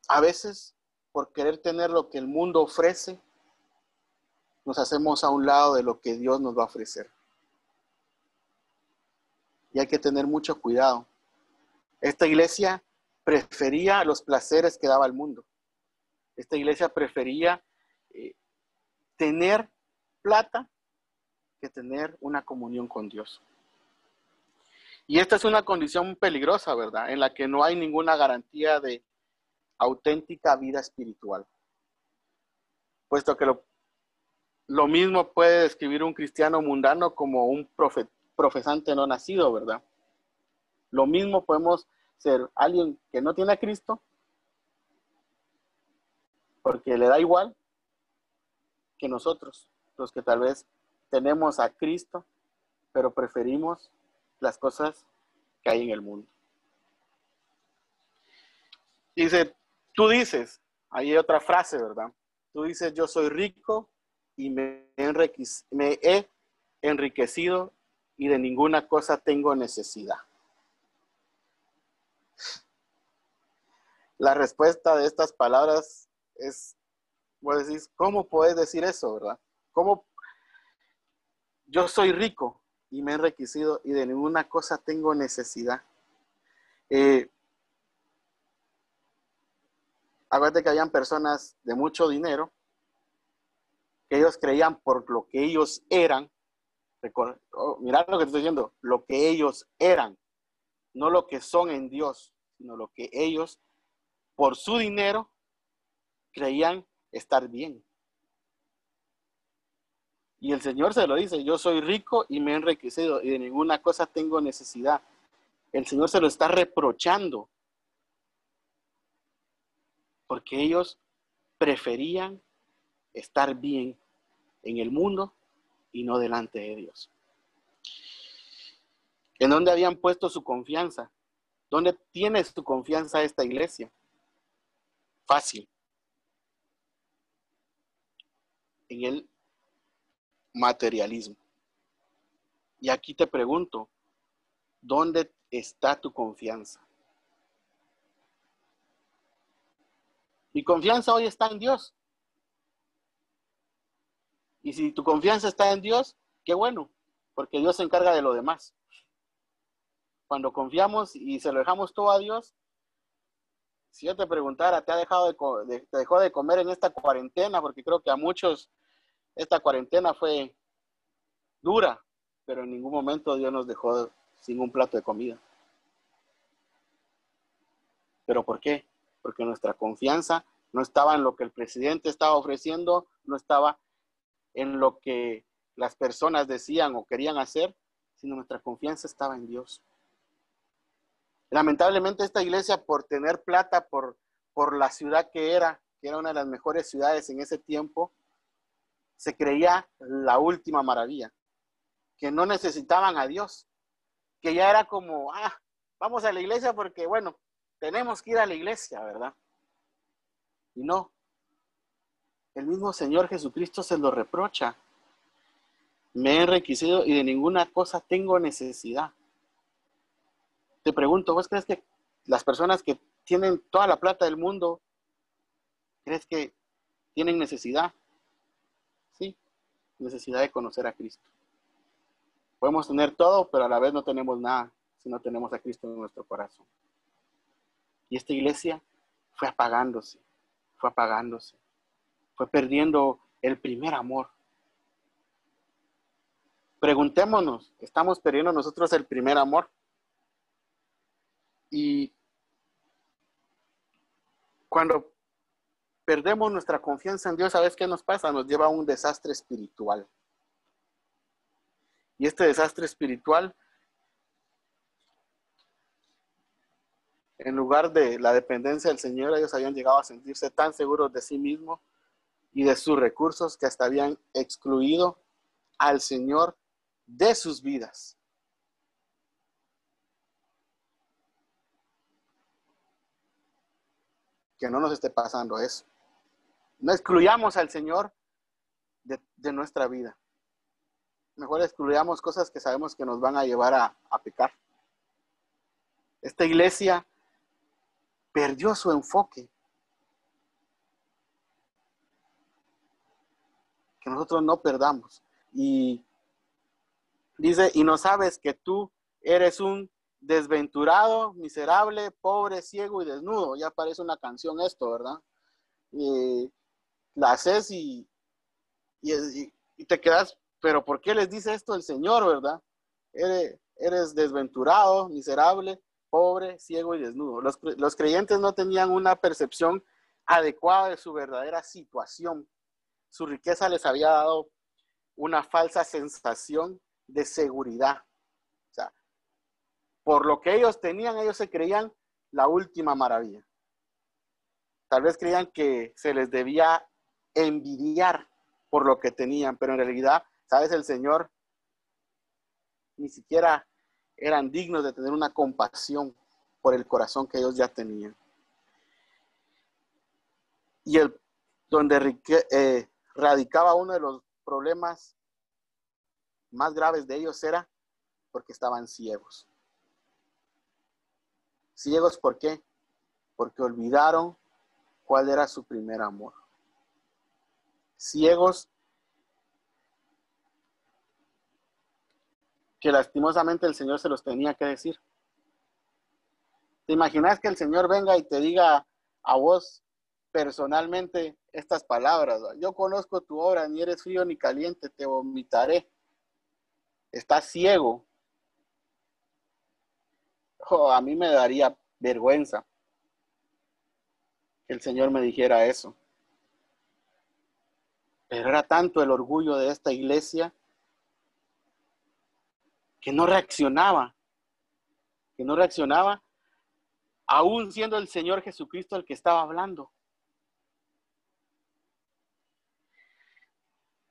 [0.07, 0.73] a veces,
[1.11, 3.19] por querer tener lo que el mundo ofrece,
[4.65, 7.09] nos hacemos a un lado de lo que Dios nos va a ofrecer.
[9.71, 11.07] Y hay que tener mucho cuidado.
[12.01, 12.83] Esta iglesia
[13.23, 15.43] prefería los placeres que daba el mundo.
[16.35, 17.63] Esta iglesia prefería
[18.11, 18.33] eh,
[19.15, 19.69] tener
[20.21, 20.69] plata
[21.59, 23.41] que tener una comunión con Dios.
[25.05, 27.09] Y esta es una condición peligrosa, ¿verdad?
[27.09, 29.03] En la que no hay ninguna garantía de
[29.79, 31.45] auténtica vida espiritual.
[33.07, 33.63] Puesto que lo,
[34.67, 37.67] lo mismo puede describir un cristiano mundano como un
[38.35, 39.81] profesante no nacido, ¿verdad?
[40.91, 41.87] Lo mismo podemos
[42.17, 44.01] ser alguien que no tiene a Cristo
[46.61, 47.55] porque le da igual
[48.97, 50.67] que nosotros, los que tal vez
[51.09, 52.25] tenemos a Cristo,
[52.91, 53.89] pero preferimos
[54.39, 55.05] las cosas
[55.63, 56.27] que hay en el mundo.
[59.15, 59.55] Dice,
[59.93, 62.11] tú dices, ahí hay otra frase, ¿verdad?
[62.53, 63.89] Tú dices, yo soy rico
[64.35, 66.29] y me he
[66.81, 67.73] enriquecido
[68.17, 70.17] y de ninguna cosa tengo necesidad.
[74.17, 76.75] La respuesta de estas palabras es
[77.41, 79.39] Vos decís, ¿cómo puedes decir eso, verdad?
[79.71, 80.05] ¿Cómo
[81.65, 85.81] yo soy rico y me he enriquecido y de ninguna cosa tengo necesidad?
[86.89, 87.28] Eh,
[90.29, 92.53] acuérdate que habían personas de mucho dinero
[94.09, 96.31] que ellos creían por lo que ellos eran.
[97.53, 100.17] Oh, mirad lo que estoy diciendo, lo que ellos eran,
[100.93, 103.59] no lo que son en Dios, sino lo que ellos,
[104.35, 105.31] por su dinero,
[106.33, 107.85] creían estar bien.
[110.41, 113.39] Y el Señor se lo dice, yo soy rico y me he enriquecido y de
[113.39, 115.01] ninguna cosa tengo necesidad.
[115.71, 117.49] El Señor se lo está reprochando
[120.29, 120.99] porque ellos
[121.57, 122.39] preferían
[123.15, 123.99] estar bien
[124.61, 125.33] en el mundo
[125.91, 127.09] y no delante de Dios.
[129.39, 131.11] ¿En dónde habían puesto su confianza?
[131.71, 133.91] ¿Dónde tienes tu confianza esta iglesia?
[135.25, 135.67] Fácil.
[138.87, 139.29] En el
[140.53, 141.37] materialismo.
[142.79, 143.89] Y aquí te pregunto,
[144.79, 146.87] ¿dónde está tu confianza?
[150.53, 151.93] Mi confianza hoy está en Dios.
[154.61, 156.89] Y si tu confianza está en Dios, qué bueno,
[157.33, 158.73] porque Dios se encarga de lo demás.
[160.27, 162.55] Cuando confiamos y se lo dejamos todo a Dios,
[163.91, 165.33] si yo te preguntara, ¿te ha dejado
[165.65, 167.61] de, de comer en esta cuarentena?
[167.61, 168.69] Porque creo que a muchos
[169.35, 170.53] esta cuarentena fue
[171.61, 172.03] dura,
[172.45, 175.39] pero en ningún momento Dios nos dejó sin un plato de comida.
[178.25, 178.85] ¿Pero por qué?
[179.21, 183.79] Porque nuestra confianza no estaba en lo que el presidente estaba ofreciendo, no estaba
[184.53, 187.75] en lo que las personas decían o querían hacer,
[188.15, 189.81] sino nuestra confianza estaba en Dios.
[191.49, 194.17] Lamentablemente esta iglesia, por tener plata, por,
[194.53, 198.13] por la ciudad que era, que era una de las mejores ciudades en ese tiempo,
[199.15, 201.33] se creía la última maravilla,
[202.17, 203.67] que no necesitaban a Dios,
[204.41, 205.59] que ya era como, ah,
[205.99, 207.37] vamos a la iglesia porque, bueno,
[207.79, 209.33] tenemos que ir a la iglesia, ¿verdad?
[210.75, 211.11] Y no,
[212.55, 214.75] el mismo Señor Jesucristo se lo reprocha.
[216.13, 219.13] Me he enriquecido y de ninguna cosa tengo necesidad.
[220.83, 221.83] Te pregunto, ¿vos crees que
[222.25, 224.81] las personas que tienen toda la plata del mundo,
[226.03, 226.53] crees que
[227.13, 227.93] tienen necesidad?
[229.13, 229.35] Sí,
[229.99, 231.23] necesidad de conocer a Cristo.
[232.59, 235.87] Podemos tener todo, pero a la vez no tenemos nada si no tenemos a Cristo
[235.87, 236.65] en nuestro corazón.
[238.09, 238.81] Y esta iglesia
[239.33, 240.19] fue apagándose,
[240.77, 241.55] fue apagándose,
[242.35, 244.29] fue perdiendo el primer amor.
[246.79, 249.69] Preguntémonos, ¿estamos perdiendo nosotros el primer amor?
[251.69, 252.11] Y
[254.67, 255.13] cuando
[256.05, 258.31] perdemos nuestra confianza en Dios, ¿sabes qué nos pasa?
[258.31, 260.07] Nos lleva a un desastre espiritual.
[262.17, 263.55] Y este desastre espiritual,
[267.39, 271.21] en lugar de la dependencia del Señor, ellos habían llegado a sentirse tan seguros de
[271.21, 271.79] sí mismos
[272.51, 275.17] y de sus recursos que hasta habían excluido
[275.77, 276.57] al Señor
[277.05, 278.17] de sus vidas.
[284.57, 285.85] Que no nos esté pasando eso.
[286.79, 288.11] No excluyamos al Señor
[289.05, 290.17] de, nuestra vida.
[291.37, 294.51] Mejor excluyamos cosas que sabemos que nos van a llevar a pecar.
[296.21, 297.07] Esta iglesia
[298.39, 299.49] perdió su enfoque.
[303.99, 305.21] Que nosotros no perdamos.
[305.51, 306.01] Y
[307.37, 308.89] dice, y no sabes que tú
[309.21, 313.57] eres un desventurado, miserable, pobre, ciego y desnudo.
[313.57, 315.19] Ya parece una canción esto, ¿verdad?
[315.91, 316.49] Y
[317.15, 318.07] la haces y,
[319.01, 322.61] y, te quedas, pero ¿por qué les dice esto el Señor, verdad?
[323.75, 327.41] Eres desventurado, miserable, pobre, ciego y desnudo.
[327.41, 329.83] Los, los, creyentes no tenían una percepción
[330.25, 332.49] adecuada de su verdadera situación.
[333.09, 334.49] Su riqueza les había dado
[335.15, 337.97] una falsa sensación de seguridad.
[337.97, 338.93] O sea,
[340.03, 341.93] por lo que ellos tenían, ellos se creían
[342.31, 343.45] la última maravilla.
[344.89, 346.87] Tal vez creían que se les debía
[347.35, 348.27] envidiar
[348.69, 351.31] por lo que tenían, pero en realidad, sabes, el Señor
[352.97, 353.67] ni siquiera
[354.21, 356.15] eran dignos de tener una compasión
[356.61, 358.15] por el corazón que ellos ya tenían.
[360.83, 361.19] Y el,
[361.69, 362.19] donde
[362.51, 365.15] eh, radicaba uno de los problemas
[366.51, 367.69] más graves de ellos era
[368.31, 369.47] porque estaban ciegos.
[371.75, 372.63] Ciegos, ¿por qué?
[373.35, 374.37] Porque olvidaron
[375.03, 376.33] cuál era su primer amor.
[377.97, 378.69] Ciegos
[382.79, 384.99] que lastimosamente el Señor se los tenía que decir.
[386.85, 388.87] ¿Te imaginas que el Señor venga y te diga
[389.23, 389.83] a vos,
[390.31, 392.41] personalmente estas palabras.
[392.57, 395.89] Yo conozco tu obra, ni eres frío ni caliente, te vomitaré.
[397.11, 398.05] Estás ciego.
[400.69, 402.65] A mí me daría vergüenza
[404.67, 405.95] que el Señor me dijera eso.
[408.27, 410.53] Pero era tanto el orgullo de esta iglesia
[413.01, 414.15] que no reaccionaba,
[415.35, 416.23] que no reaccionaba,
[417.27, 419.91] aún siendo el Señor Jesucristo el que estaba hablando.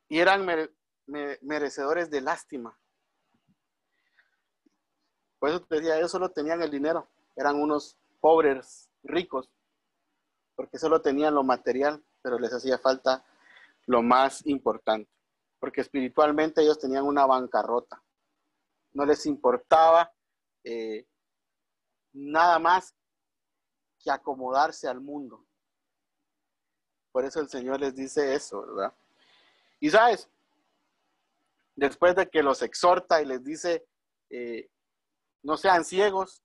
[0.09, 0.46] Y eran
[1.42, 2.79] merecedores de lástima.
[5.38, 9.51] Por eso te decía, ellos solo tenían el dinero, eran unos pobres ricos,
[10.57, 13.24] porque solo tenían lo material, pero les hacía falta
[13.87, 15.11] lo más importante,
[15.61, 18.03] porque espiritualmente ellos tenían una bancarrota
[18.99, 20.13] no les importaba
[20.65, 21.07] eh,
[22.13, 22.97] nada más
[24.01, 25.47] que acomodarse al mundo.
[27.13, 28.93] Por eso el Señor les dice eso, ¿verdad?
[29.79, 30.29] Y sabes,
[31.77, 33.87] después de que los exhorta y les dice,
[34.31, 34.69] eh,
[35.45, 36.43] no sean ciegos,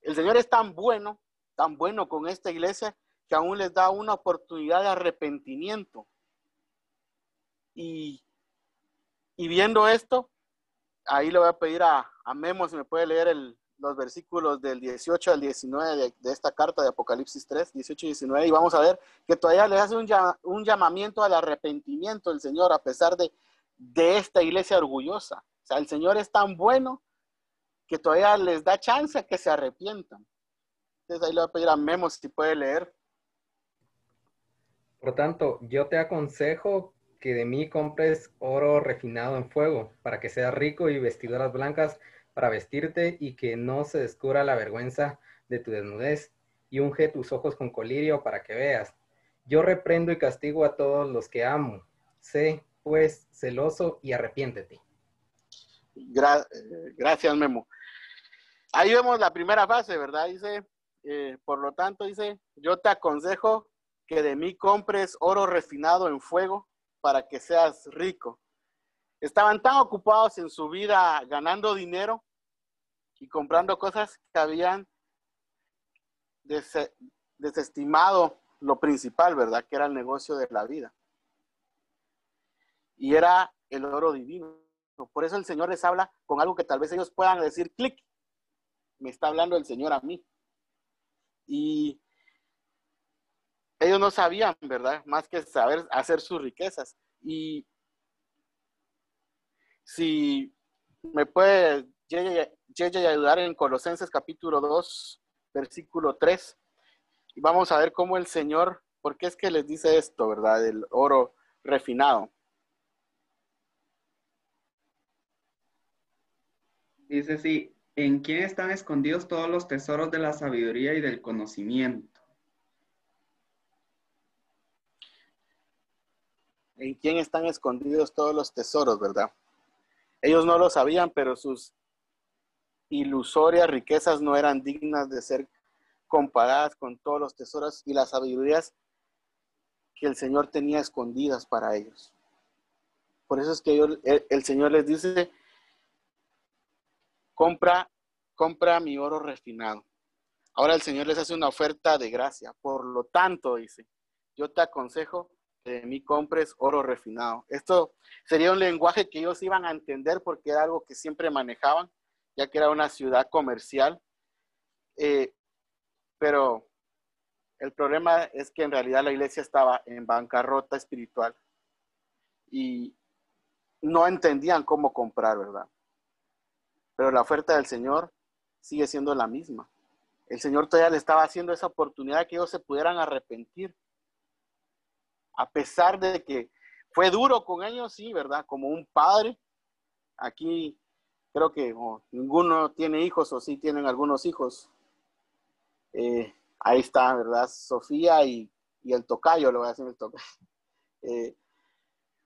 [0.00, 1.20] el Señor es tan bueno,
[1.54, 2.96] tan bueno con esta iglesia,
[3.28, 6.08] que aún les da una oportunidad de arrepentimiento.
[7.76, 8.24] Y,
[9.36, 10.32] y viendo esto,
[11.08, 13.34] ahí le voy a pedir a, Memo si me puede leer
[13.78, 18.46] los versículos del 18 al 19 de, esta carta de Apocalipsis 3, 18 y 19,
[18.46, 22.82] y vamos a ver que todavía le hace un, llamamiento al arrepentimiento el Señor a
[22.82, 23.32] pesar de,
[23.78, 25.38] de esta iglesia orgullosa.
[25.62, 27.02] O sea, el Señor es tan bueno
[27.86, 30.26] que todavía les da chance a que se arrepientan.
[31.02, 32.94] Entonces ahí le voy a pedir a Memo si puede leer.
[35.00, 40.28] Por tanto, yo te aconsejo que de mí compres oro refinado en fuego, para que
[40.28, 41.98] seas rico y vestiduras blancas
[42.34, 46.32] para vestirte y que no se descubra la vergüenza de tu desnudez,
[46.70, 48.94] y unge tus ojos con colirio para que veas.
[49.46, 51.82] Yo reprendo y castigo a todos los que amo.
[52.20, 54.80] Sé, pues, celoso y arrepiéntete.
[55.96, 57.66] Eh, gracias, Memo.
[58.72, 60.26] Ahí vemos la primera fase, ¿verdad?
[60.26, 60.62] Dice,
[61.04, 63.66] eh, por lo tanto, dice, yo te aconsejo
[64.06, 66.68] que de mí compres oro refinado en fuego
[67.00, 68.40] para que seas rico.
[69.20, 72.24] Estaban tan ocupados en su vida ganando dinero
[73.18, 74.86] y comprando cosas que habían
[77.36, 79.66] desestimado lo principal, ¿verdad?
[79.68, 80.94] Que era el negocio de la vida.
[82.96, 84.56] Y era el oro divino.
[85.12, 88.02] Por eso el Señor les habla con algo que tal vez ellos puedan decir, clic,
[88.98, 90.24] me está hablando el Señor a mí.
[91.46, 92.00] Y
[93.98, 95.02] no sabían, ¿verdad?
[95.06, 96.96] Más que saber hacer sus riquezas.
[97.22, 97.66] Y
[99.84, 100.54] si
[101.02, 105.20] me puede Yeye ayudar en Colosenses capítulo 2,
[105.52, 106.58] versículo 3.
[107.34, 110.66] Y vamos a ver cómo el Señor, ¿por qué es que les dice esto, verdad?
[110.66, 112.32] El oro refinado.
[117.08, 122.17] Dice sí, ¿en quién están escondidos todos los tesoros de la sabiduría y del conocimiento?
[126.78, 129.32] En quién están escondidos todos los tesoros, ¿verdad?
[130.22, 131.72] Ellos no lo sabían, pero sus
[132.88, 135.48] ilusorias riquezas no eran dignas de ser
[136.06, 138.74] comparadas con todos los tesoros y las sabidurías
[139.94, 142.12] que el Señor tenía escondidas para ellos.
[143.26, 143.78] Por eso es que
[144.30, 145.30] el, Señor les dice,
[147.34, 147.90] compra,
[148.34, 149.84] compra mi oro refinado.
[150.54, 152.54] Ahora el Señor les hace una oferta de gracia.
[152.62, 153.86] Por lo tanto, dice,
[154.34, 155.30] yo te aconsejo
[155.68, 157.44] de mí compres oro refinado.
[157.48, 161.90] Esto sería un lenguaje que ellos iban a entender porque era algo que siempre manejaban,
[162.36, 164.00] ya que era una ciudad comercial.
[164.96, 165.34] Eh,
[166.18, 166.68] pero
[167.58, 171.34] el problema es que en realidad la iglesia estaba en bancarrota espiritual
[172.50, 172.96] y
[173.82, 175.68] no entendían cómo comprar, ¿verdad?
[176.96, 178.12] Pero la oferta del Señor
[178.60, 179.68] sigue siendo la misma.
[180.26, 183.74] El Señor todavía le estaba haciendo esa oportunidad que ellos se pudieran arrepentir
[185.38, 186.50] a pesar de que
[186.90, 188.44] fue duro con ellos, sí, ¿verdad?
[188.44, 189.38] Como un padre.
[190.16, 190.76] Aquí
[191.32, 191.72] creo que
[192.10, 194.68] ninguno tiene hijos o sí tienen algunos hijos.
[195.92, 197.48] Eh, ahí está, ¿verdad?
[197.48, 198.50] Sofía y,
[198.82, 200.24] el tocayo, lo voy a decir el tocayo.
[201.00, 201.36] Eh,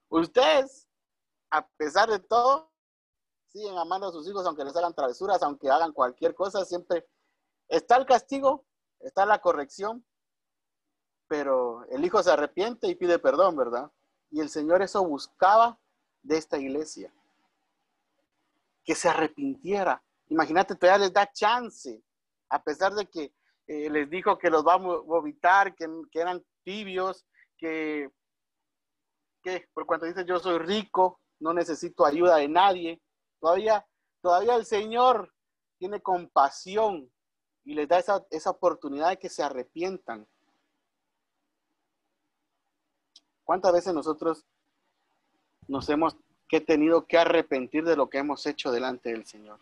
[0.08, 0.88] ustedes,
[1.50, 2.70] a pesar de todo,
[3.48, 7.06] siguen amando a sus hijos, aunque les hagan travesuras, aunque hagan cualquier cosa, siempre
[7.68, 8.64] está el castigo,
[9.00, 10.02] está la corrección,
[11.32, 13.90] pero el hijo se arrepiente y pide perdón, ¿verdad?
[14.30, 15.80] Y el Señor eso buscaba
[16.22, 17.10] de esta iglesia,
[18.84, 20.02] que se arrepintiera.
[20.28, 22.04] Imagínate, todavía les da chance,
[22.50, 23.32] a pesar de que
[23.66, 27.24] eh, les dijo que los va a vomitar, que, eran tibios,
[27.56, 28.10] que,
[29.42, 33.00] que por cuanto dice yo soy rico, no necesito ayuda de nadie.
[33.40, 33.86] Todavía,
[34.20, 35.32] todavía el Señor
[35.78, 37.10] tiene compasión
[37.64, 40.28] y les da esa, esa oportunidad de que se arrepientan.
[43.44, 44.44] ¿Cuántas veces nosotros
[45.68, 46.16] nos hemos
[46.48, 49.58] que tenido que arrepentir de lo que hemos hecho delante del Señor?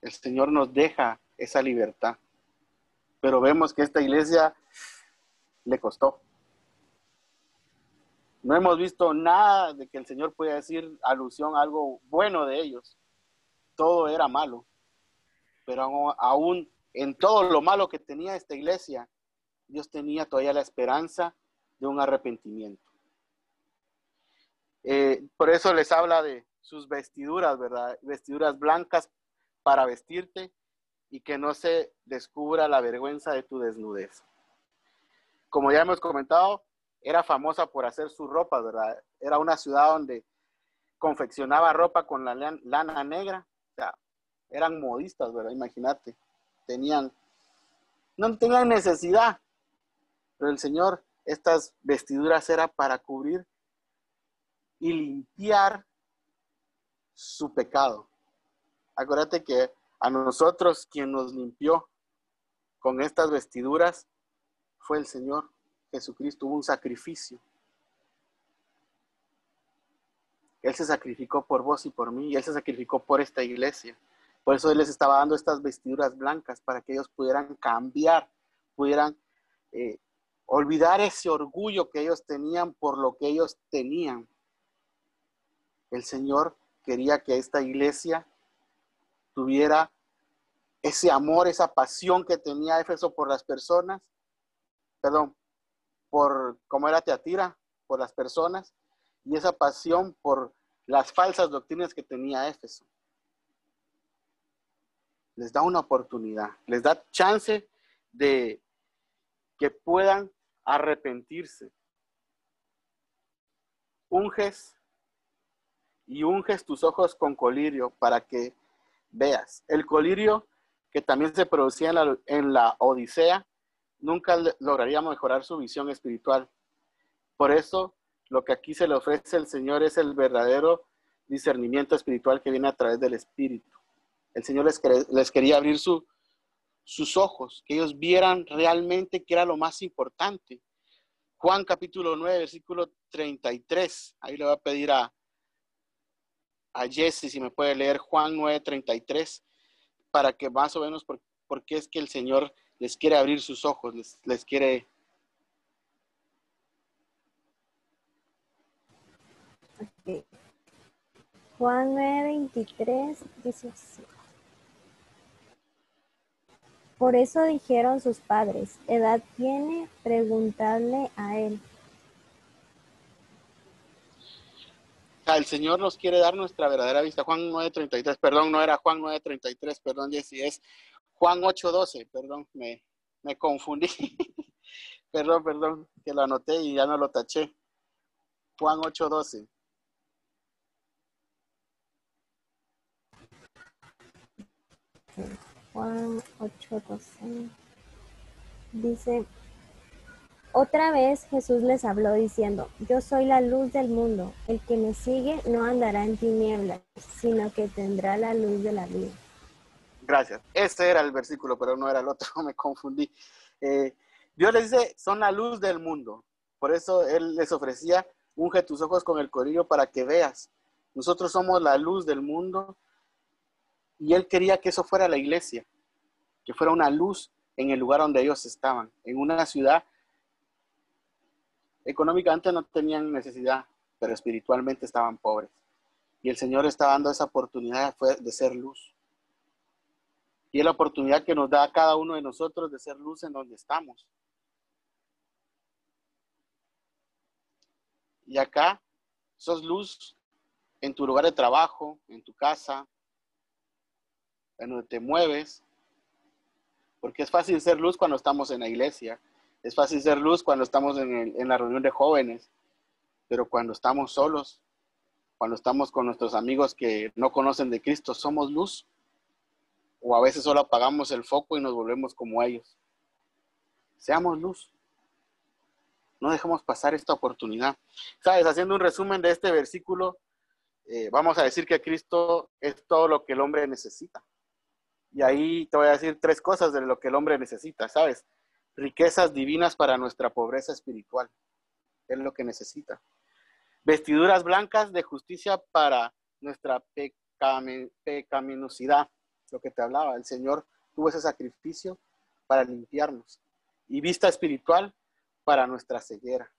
[0.00, 2.16] El Señor nos deja esa libertad,
[3.20, 4.54] pero vemos que esta iglesia
[5.64, 6.20] le costó.
[8.42, 12.58] No hemos visto nada de que el Señor pueda decir alusión a algo bueno de
[12.58, 12.96] ellos.
[13.74, 14.64] Todo era malo.
[15.66, 19.08] Pero aún en todo lo malo que tenía esta iglesia,
[19.70, 21.34] Dios tenía todavía la esperanza
[21.78, 22.82] de un arrepentimiento.
[24.82, 27.98] Eh, por eso les habla de sus vestiduras, ¿verdad?
[28.02, 29.10] Vestiduras blancas
[29.62, 30.52] para vestirte
[31.10, 34.22] y que no se descubra la vergüenza de tu desnudez.
[35.48, 36.62] Como ya hemos comentado,
[37.02, 39.02] era famosa por hacer su ropa, ¿verdad?
[39.18, 40.24] Era una ciudad donde
[40.98, 43.94] confeccionaba ropa con la lana negra, o sea,
[44.50, 45.50] eran modistas, ¿verdad?
[45.50, 46.14] Imagínate,
[46.66, 47.10] tenían,
[48.16, 49.40] no tenían necesidad,
[50.40, 53.46] pero el Señor, estas vestiduras era para cubrir
[54.78, 55.86] y limpiar
[57.12, 58.08] su pecado.
[58.96, 59.70] Acuérdate que
[60.00, 61.90] a nosotros quien nos limpió
[62.78, 64.08] con estas vestiduras
[64.78, 65.50] fue el Señor.
[65.90, 67.38] Jesucristo hubo un sacrificio.
[70.62, 73.94] Él se sacrificó por vos y por mí, y Él se sacrificó por esta iglesia.
[74.42, 78.30] Por eso Él les estaba dando estas vestiduras blancas para que ellos pudieran cambiar,
[78.74, 79.14] pudieran
[79.72, 79.98] eh,
[80.52, 84.28] olvidar ese orgullo que ellos tenían por lo que ellos tenían.
[85.92, 88.26] El Señor quería que esta iglesia
[89.32, 89.92] tuviera
[90.82, 94.02] ese amor, esa pasión que tenía Éfeso por las personas,
[95.00, 95.36] perdón,
[96.10, 98.74] por cómo era Teatira, por las personas,
[99.24, 100.52] y esa pasión por
[100.86, 102.84] las falsas doctrinas que tenía Éfeso.
[105.36, 107.70] Les da una oportunidad, les da chance
[108.10, 108.60] de
[109.56, 110.28] que puedan
[110.64, 111.70] arrepentirse.
[114.08, 114.76] Unges
[116.06, 118.54] y unges tus ojos con colirio para que
[119.10, 119.64] veas.
[119.68, 120.46] El colirio
[120.90, 121.92] que también se producía
[122.26, 123.46] en la, Odisea
[124.00, 126.48] nunca lograría mejorar su visión espiritual.
[127.36, 127.94] Por eso,
[128.28, 130.86] lo que aquí se le ofrece al Señor es el verdadero
[131.28, 133.70] discernimiento espiritual que viene a través del Espíritu.
[134.34, 136.04] El Señor les quería abrir su,
[136.90, 140.60] sus ojos, que ellos vieran realmente que era lo más importante.
[141.36, 144.16] Juan capítulo 9, versículo 33.
[144.20, 145.14] Ahí le voy a pedir a,
[146.74, 149.44] a Jesse si me puede leer Juan 9, 33,
[150.10, 153.40] para que más o menos por, por qué es que el Señor les quiere abrir
[153.40, 154.88] sus ojos, les, quiere...
[161.56, 164.02] Juan 9:23 dice así.
[167.00, 171.58] Por eso dijeron sus padres, edad tiene, preguntarle a él.
[175.34, 177.24] el Señor nos quiere dar nuestra verdadera vista.
[177.24, 180.60] Juan 9:33, perdón, no era Juan 9:33, perdón, Jessy, es
[181.14, 182.84] Juan 8:12, perdón, me,
[183.22, 183.88] me confundí.
[185.10, 187.56] perdón, perdón, que lo anoté y ya no lo taché.
[188.58, 189.48] Juan 8:12.
[195.72, 197.50] Juan 8:12.
[198.72, 199.26] Dice,
[200.52, 204.94] otra vez Jesús les habló diciendo, yo soy la luz del mundo, el que me
[204.94, 206.80] sigue no andará en tinieblas,
[207.20, 209.12] sino que tendrá la luz de la vida.
[210.02, 210.40] Gracias.
[210.52, 213.12] Ese era el versículo, pero no era el otro, me confundí.
[213.60, 213.94] Eh,
[214.34, 216.24] Dios les dice, son la luz del mundo.
[216.58, 218.04] Por eso Él les ofrecía,
[218.34, 220.50] unge tus ojos con el corillo para que veas.
[220.94, 222.76] Nosotros somos la luz del mundo
[224.00, 225.64] y Él quería que eso fuera la iglesia,
[226.44, 229.84] que fuera una luz en el lugar donde ellos estaban, en una ciudad.
[231.84, 233.66] Económicamente no tenían necesidad,
[233.98, 235.50] pero espiritualmente estaban pobres.
[236.22, 238.94] Y el Señor está dando esa oportunidad de ser luz.
[240.50, 243.34] Y es la oportunidad que nos da cada uno de nosotros de ser luz en
[243.34, 244.06] donde estamos.
[248.26, 248.80] Y acá
[249.36, 250.16] sos luz
[250.80, 252.86] en tu lugar de trabajo, en tu casa,
[254.60, 255.62] en donde te mueves.
[257.00, 259.18] Porque es fácil ser luz cuando estamos en la iglesia.
[259.62, 262.50] Es fácil ser luz cuando estamos en, en la reunión de jóvenes.
[263.28, 264.60] Pero cuando estamos solos,
[265.38, 268.86] cuando estamos con nuestros amigos que no conocen de Cristo, somos luz.
[270.00, 272.76] O a veces solo apagamos el foco y nos volvemos como ellos.
[273.98, 274.70] Seamos luz.
[276.20, 277.76] No dejemos pasar esta oportunidad.
[278.22, 280.18] Sabes, haciendo un resumen de este versículo,
[280.86, 284.22] eh, vamos a decir que Cristo es todo lo que el hombre necesita.
[285.12, 288.24] Y ahí te voy a decir tres cosas de lo que el hombre necesita, ¿sabes?
[288.76, 291.28] Riquezas divinas para nuestra pobreza espiritual.
[292.06, 293.00] Es lo que necesita.
[293.84, 296.82] Vestiduras blancas de justicia para nuestra
[298.04, 299.08] pecaminosidad.
[299.50, 301.98] Lo que te hablaba, el Señor tuvo ese sacrificio
[302.46, 303.40] para limpiarnos.
[303.88, 304.94] Y vista espiritual
[305.44, 306.50] para nuestra ceguera.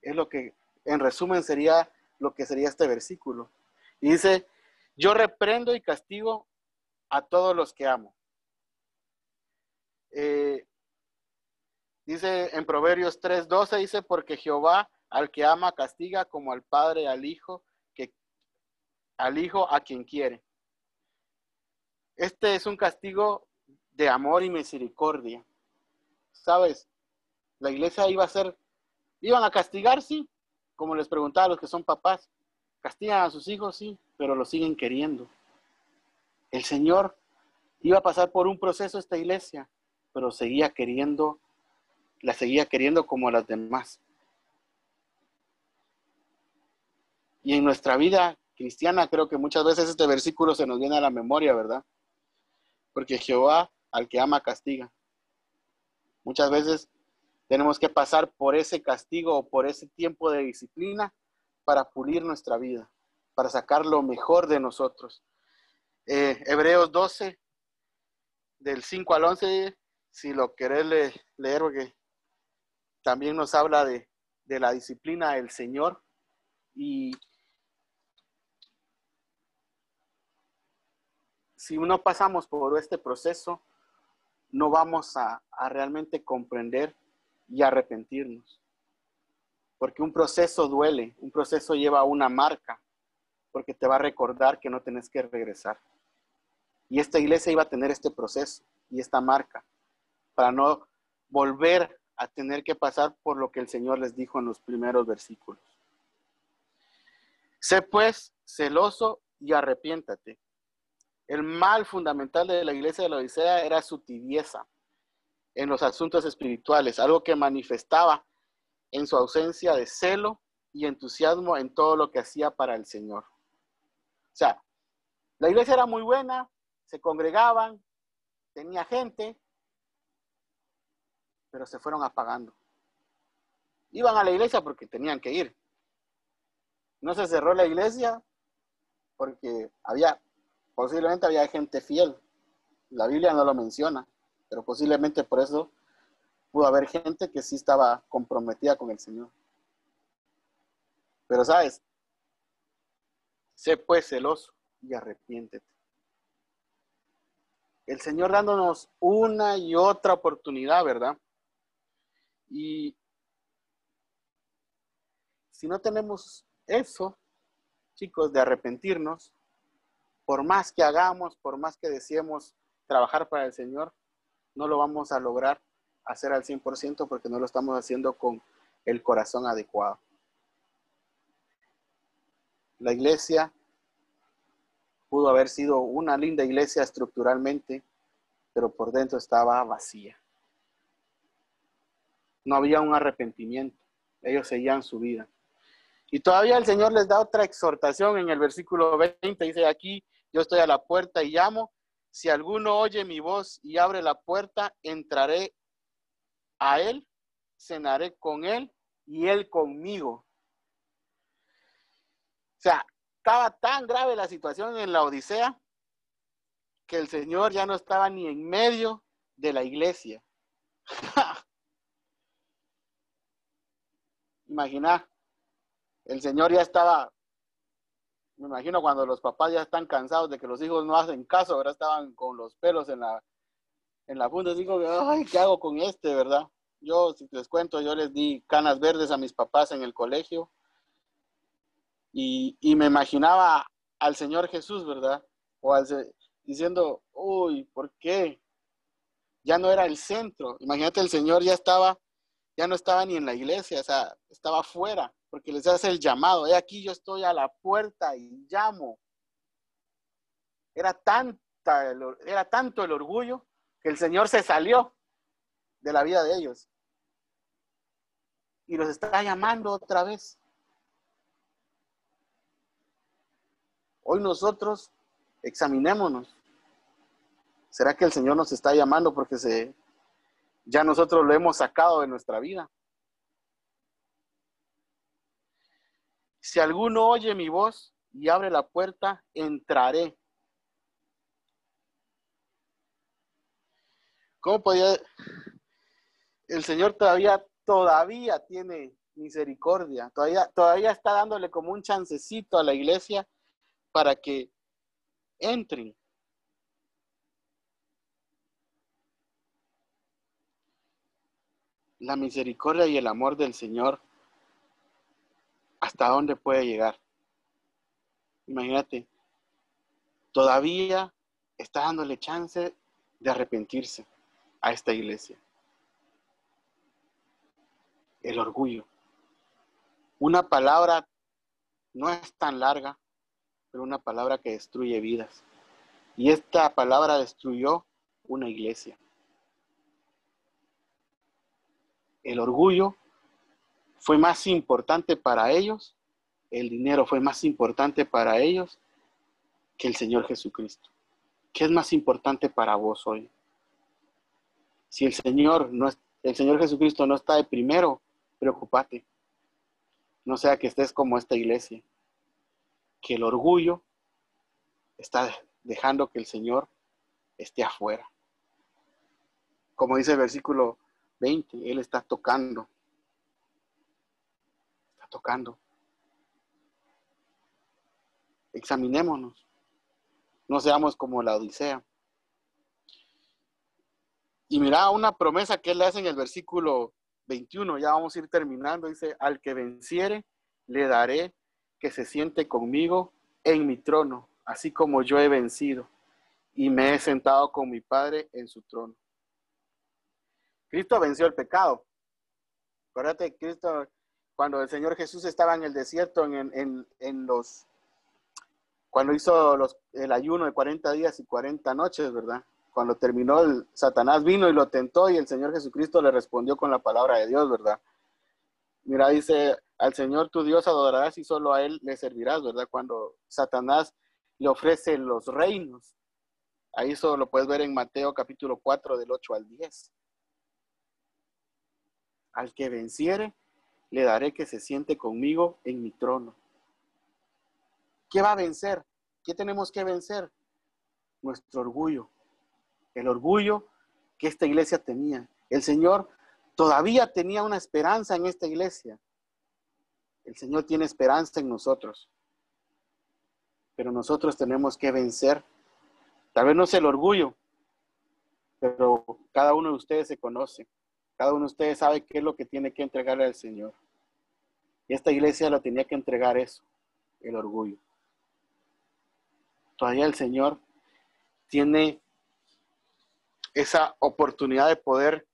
[0.00, 3.50] Es lo que, en resumen, sería lo que sería este versículo.
[4.00, 4.46] Y dice,
[4.96, 6.46] yo reprendo y castigo
[7.08, 8.14] a todos los que amo.
[10.10, 10.66] Eh,
[12.04, 17.24] dice en Proverbios 3:12, dice, porque Jehová al que ama castiga como al padre al
[17.24, 17.62] hijo,
[17.94, 18.12] que,
[19.18, 20.42] al hijo a quien quiere.
[22.16, 23.46] Este es un castigo
[23.92, 25.44] de amor y misericordia.
[26.32, 26.88] ¿Sabes?
[27.58, 28.56] La iglesia iba a ser,
[29.20, 30.28] iban a castigar, sí,
[30.76, 32.30] como les preguntaba a los que son papás.
[32.80, 35.28] Castigan a sus hijos, sí, pero lo siguen queriendo.
[36.52, 37.18] El Señor
[37.80, 39.68] iba a pasar por un proceso esta iglesia,
[40.12, 41.40] pero seguía queriendo,
[42.20, 44.00] la seguía queriendo como las demás.
[47.42, 51.00] Y en nuestra vida cristiana creo que muchas veces este versículo se nos viene a
[51.00, 51.84] la memoria, ¿verdad?
[52.92, 54.92] Porque Jehová al que ama castiga.
[56.22, 56.88] Muchas veces
[57.48, 61.12] tenemos que pasar por ese castigo o por ese tiempo de disciplina
[61.64, 62.88] para pulir nuestra vida,
[63.34, 65.22] para sacar lo mejor de nosotros.
[66.06, 67.38] Eh, Hebreos 12,
[68.58, 69.78] del 5 al 11,
[70.10, 71.94] si lo querés leer, porque
[73.02, 74.08] también nos habla de,
[74.44, 76.02] de la disciplina del Señor
[76.74, 77.12] y
[81.62, 83.62] si no pasamos por este proceso,
[84.50, 86.96] no vamos a, a, realmente comprender
[87.46, 88.60] y arrepentirnos.
[89.78, 92.81] Porque un proceso duele, un proceso lleva una marca,
[93.52, 95.78] porque te va a recordar que no tenés que regresar.
[96.88, 99.64] Y esta iglesia iba a tener este proceso y esta marca
[100.34, 100.88] para no
[101.28, 105.06] volver a tener que pasar por lo que el Señor les dijo en los primeros
[105.06, 105.62] versículos.
[107.60, 110.38] Sé pues celoso y arrepiéntate.
[111.28, 114.66] El mal fundamental de la iglesia de la Odisea era su tibieza
[115.54, 118.26] en los asuntos espirituales, algo que manifestaba
[118.90, 120.40] en su ausencia de celo
[120.72, 123.24] y entusiasmo en todo lo que hacía para el Señor.
[124.32, 124.62] O sea,
[125.38, 126.48] la iglesia era muy buena,
[126.86, 127.82] se congregaban,
[128.54, 129.38] tenía gente,
[131.50, 132.54] pero se fueron apagando.
[133.90, 135.56] Iban a la iglesia porque tenían que ir.
[137.02, 138.22] No se cerró la iglesia
[139.16, 140.20] porque había,
[140.74, 142.16] posiblemente había gente fiel.
[142.90, 144.06] La Biblia no lo menciona,
[144.48, 145.70] pero posiblemente por eso
[146.50, 149.30] pudo haber gente que sí estaba comprometida con el Señor.
[151.26, 151.82] Pero sabes,
[153.62, 155.64] sé pues celoso y arrepiéntete.
[157.86, 161.16] El Señor dándonos una y otra oportunidad, ¿verdad?
[162.48, 162.96] Y
[165.52, 167.16] si no tenemos eso,
[167.94, 169.32] chicos, de arrepentirnos,
[170.24, 172.56] por más que hagamos, por más que deseemos
[172.88, 173.94] trabajar para el Señor,
[174.56, 175.62] no lo vamos a lograr
[176.04, 178.42] hacer al 100% porque no lo estamos haciendo con
[178.84, 180.00] el corazón adecuado.
[182.82, 183.52] La iglesia
[185.08, 187.84] pudo haber sido una linda iglesia estructuralmente,
[188.52, 190.20] pero por dentro estaba vacía.
[192.44, 193.78] No había un arrepentimiento.
[194.20, 195.28] Ellos seguían su vida.
[196.10, 199.44] Y todavía el Señor les da otra exhortación en el versículo 20.
[199.44, 201.72] Dice aquí, yo estoy a la puerta y llamo.
[202.10, 205.54] Si alguno oye mi voz y abre la puerta, entraré
[206.58, 207.06] a él,
[207.56, 208.72] cenaré con él
[209.06, 210.26] y él conmigo.
[212.62, 212.86] O sea,
[213.16, 215.60] estaba tan grave la situación en la Odisea
[216.86, 219.02] que el Señor ya no estaba ni en medio
[219.34, 220.22] de la iglesia.
[224.46, 225.10] Imagina,
[226.04, 227.12] el Señor ya estaba,
[228.36, 231.54] me imagino cuando los papás ya están cansados de que los hijos no hacen caso,
[231.54, 233.24] ahora estaban con los pelos en la,
[234.06, 234.78] en la punta, digo,
[235.10, 236.46] ay, ¿qué hago con este, verdad?
[236.78, 240.52] Yo, si les cuento, yo les di canas verdes a mis papás en el colegio
[242.12, 243.66] y, y me imaginaba
[243.98, 245.24] al Señor Jesús, ¿verdad?
[245.60, 245.86] O al,
[246.42, 248.40] diciendo, uy, ¿por qué?
[249.44, 250.56] Ya no era el centro.
[250.60, 251.98] Imagínate, el Señor ya estaba,
[252.56, 255.98] ya no estaba ni en la iglesia, o sea, estaba afuera porque les hace el
[255.98, 256.46] llamado.
[256.46, 258.98] He aquí yo estoy a la puerta y llamo.
[260.74, 261.90] era, tanta,
[262.26, 263.46] era tanto el orgullo
[263.80, 264.94] que el Señor se salió
[265.80, 266.68] de la vida de ellos.
[268.66, 270.38] Y los está llamando otra vez.
[274.14, 274.92] Hoy nosotros
[275.42, 276.36] examinémonos.
[277.70, 279.74] ¿Será que el Señor nos está llamando porque se,
[280.66, 282.70] ya nosotros lo hemos sacado de nuestra vida?
[286.40, 290.14] Si alguno oye mi voz y abre la puerta, entraré.
[294.40, 294.92] ¿Cómo podía?
[296.48, 302.74] El Señor todavía, todavía tiene misericordia, todavía, todavía está dándole como un chancecito a la
[302.74, 303.26] iglesia
[303.92, 304.50] para que
[305.38, 305.94] entren.
[311.98, 314.00] La misericordia y el amor del Señor,
[315.78, 316.98] ¿hasta dónde puede llegar?
[318.46, 319.06] Imagínate,
[320.32, 321.14] todavía
[321.56, 322.74] está dándole chance
[323.20, 324.04] de arrepentirse
[324.60, 325.38] a esta iglesia.
[328.22, 328.86] El orgullo.
[330.18, 331.08] Una palabra
[331.92, 332.98] no es tan larga,
[333.72, 335.42] pero una palabra que destruye vidas.
[336.16, 337.86] Y esta palabra destruyó
[338.28, 338.98] una iglesia.
[342.22, 342.94] El orgullo
[343.98, 345.96] fue más importante para ellos,
[346.50, 348.78] el dinero fue más importante para ellos
[349.78, 350.90] que el Señor Jesucristo.
[351.52, 353.28] ¿Qué es más importante para vos hoy?
[354.88, 355.88] Si el Señor, no
[356.22, 358.00] el Señor Jesucristo no está de primero,
[358.38, 359.02] preocupate.
[360.24, 361.82] No sea que estés como esta iglesia,
[363.02, 363.82] que el orgullo
[364.96, 365.34] está
[365.64, 366.68] dejando que el Señor
[367.36, 368.08] esté afuera.
[369.74, 370.78] Como dice el versículo
[371.18, 372.68] 20, Él está tocando.
[374.94, 375.58] Está tocando.
[378.52, 379.46] Examinémonos.
[380.46, 381.82] No seamos como la Odisea.
[384.48, 386.92] Y mira una promesa que él le hace en el versículo
[387.26, 390.26] 21, ya vamos a ir terminando, dice, al que venciere,
[390.66, 391.34] le daré
[391.82, 393.12] que se siente conmigo
[393.42, 395.88] en mi trono, así como yo he vencido
[396.54, 398.94] y me he sentado con mi Padre en su trono.
[400.68, 401.84] Cristo venció el pecado.
[402.90, 403.88] Acuérdate, Cristo,
[404.36, 407.66] cuando el Señor Jesús estaba en el desierto, en, en los,
[408.88, 409.58] cuando hizo
[409.92, 412.44] el ayuno de 40 días y 40 noches, ¿verdad?
[412.72, 416.70] cuando terminó, el, Satanás vino y lo tentó y el Señor Jesucristo le respondió con
[416.70, 417.80] la palabra de Dios, ¿verdad?
[418.84, 422.68] Mira, dice, al Señor tu Dios adorarás y solo a Él le servirás, ¿verdad?
[422.70, 423.92] Cuando Satanás
[424.38, 425.96] le ofrece los reinos.
[426.72, 429.92] Ahí eso lo puedes ver en Mateo capítulo 4 del 8 al 10.
[432.34, 433.34] Al que venciere,
[433.90, 436.36] le daré que se siente conmigo en mi trono.
[438.08, 438.84] ¿Qué va a vencer?
[439.24, 440.30] ¿Qué tenemos que vencer?
[441.22, 442.08] Nuestro orgullo,
[442.94, 443.66] el orgullo
[444.16, 445.28] que esta iglesia tenía.
[445.50, 446.08] El Señor
[446.54, 448.96] todavía tenía una esperanza en esta iglesia.
[450.24, 452.08] El Señor tiene esperanza en nosotros.
[453.74, 455.44] Pero nosotros tenemos que vencer.
[456.32, 457.34] Tal vez no es el orgullo,
[458.58, 460.66] pero cada uno de ustedes se conoce.
[461.16, 463.74] Cada uno de ustedes sabe qué es lo que tiene que entregarle al Señor.
[464.88, 466.62] Y esta iglesia lo tenía que entregar eso,
[467.20, 467.76] el orgullo.
[469.76, 470.58] Todavía el Señor
[471.48, 472.00] tiene
[473.54, 475.26] esa oportunidad de poder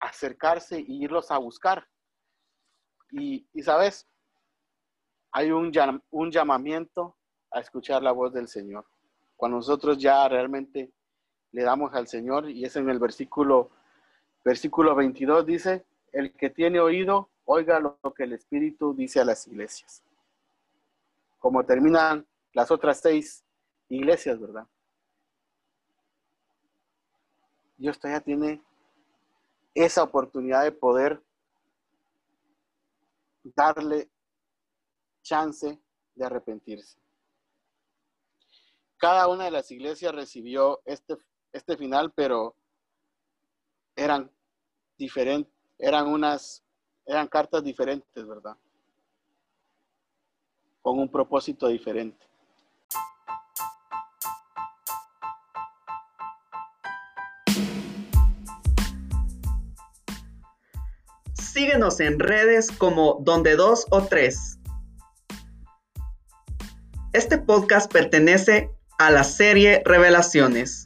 [0.00, 1.86] acercarse y irlos a buscar.
[3.18, 4.06] Y, sabes,
[5.32, 5.72] hay un,
[6.30, 7.16] llamamiento
[7.50, 8.84] a escuchar la voz del Señor.
[9.36, 10.90] Cuando nosotros ya realmente
[11.52, 13.70] le damos al Señor, y es en el versículo,
[14.44, 19.46] versículo 22, dice, el que tiene oído, oiga lo que el Espíritu dice a las
[19.46, 20.02] iglesias.
[21.38, 23.44] Como terminan las otras seis
[23.88, 24.66] iglesias, ¿verdad?
[27.78, 28.62] Dios todavía tiene
[29.74, 31.22] esa oportunidad de poder
[33.54, 34.10] darle
[35.22, 35.80] chance
[36.14, 36.98] de arrepentirse.
[38.96, 41.16] Cada una de las iglesias recibió este,
[41.52, 42.56] este final, pero
[43.94, 44.30] eran
[44.96, 46.64] diferentes, eran unas,
[47.04, 48.56] eran cartas diferentes, ¿verdad?
[50.80, 52.26] Con un propósito diferente.
[61.56, 64.58] Síguenos en redes como donde dos o tres.
[67.14, 70.84] Este podcast pertenece a la serie Revelaciones.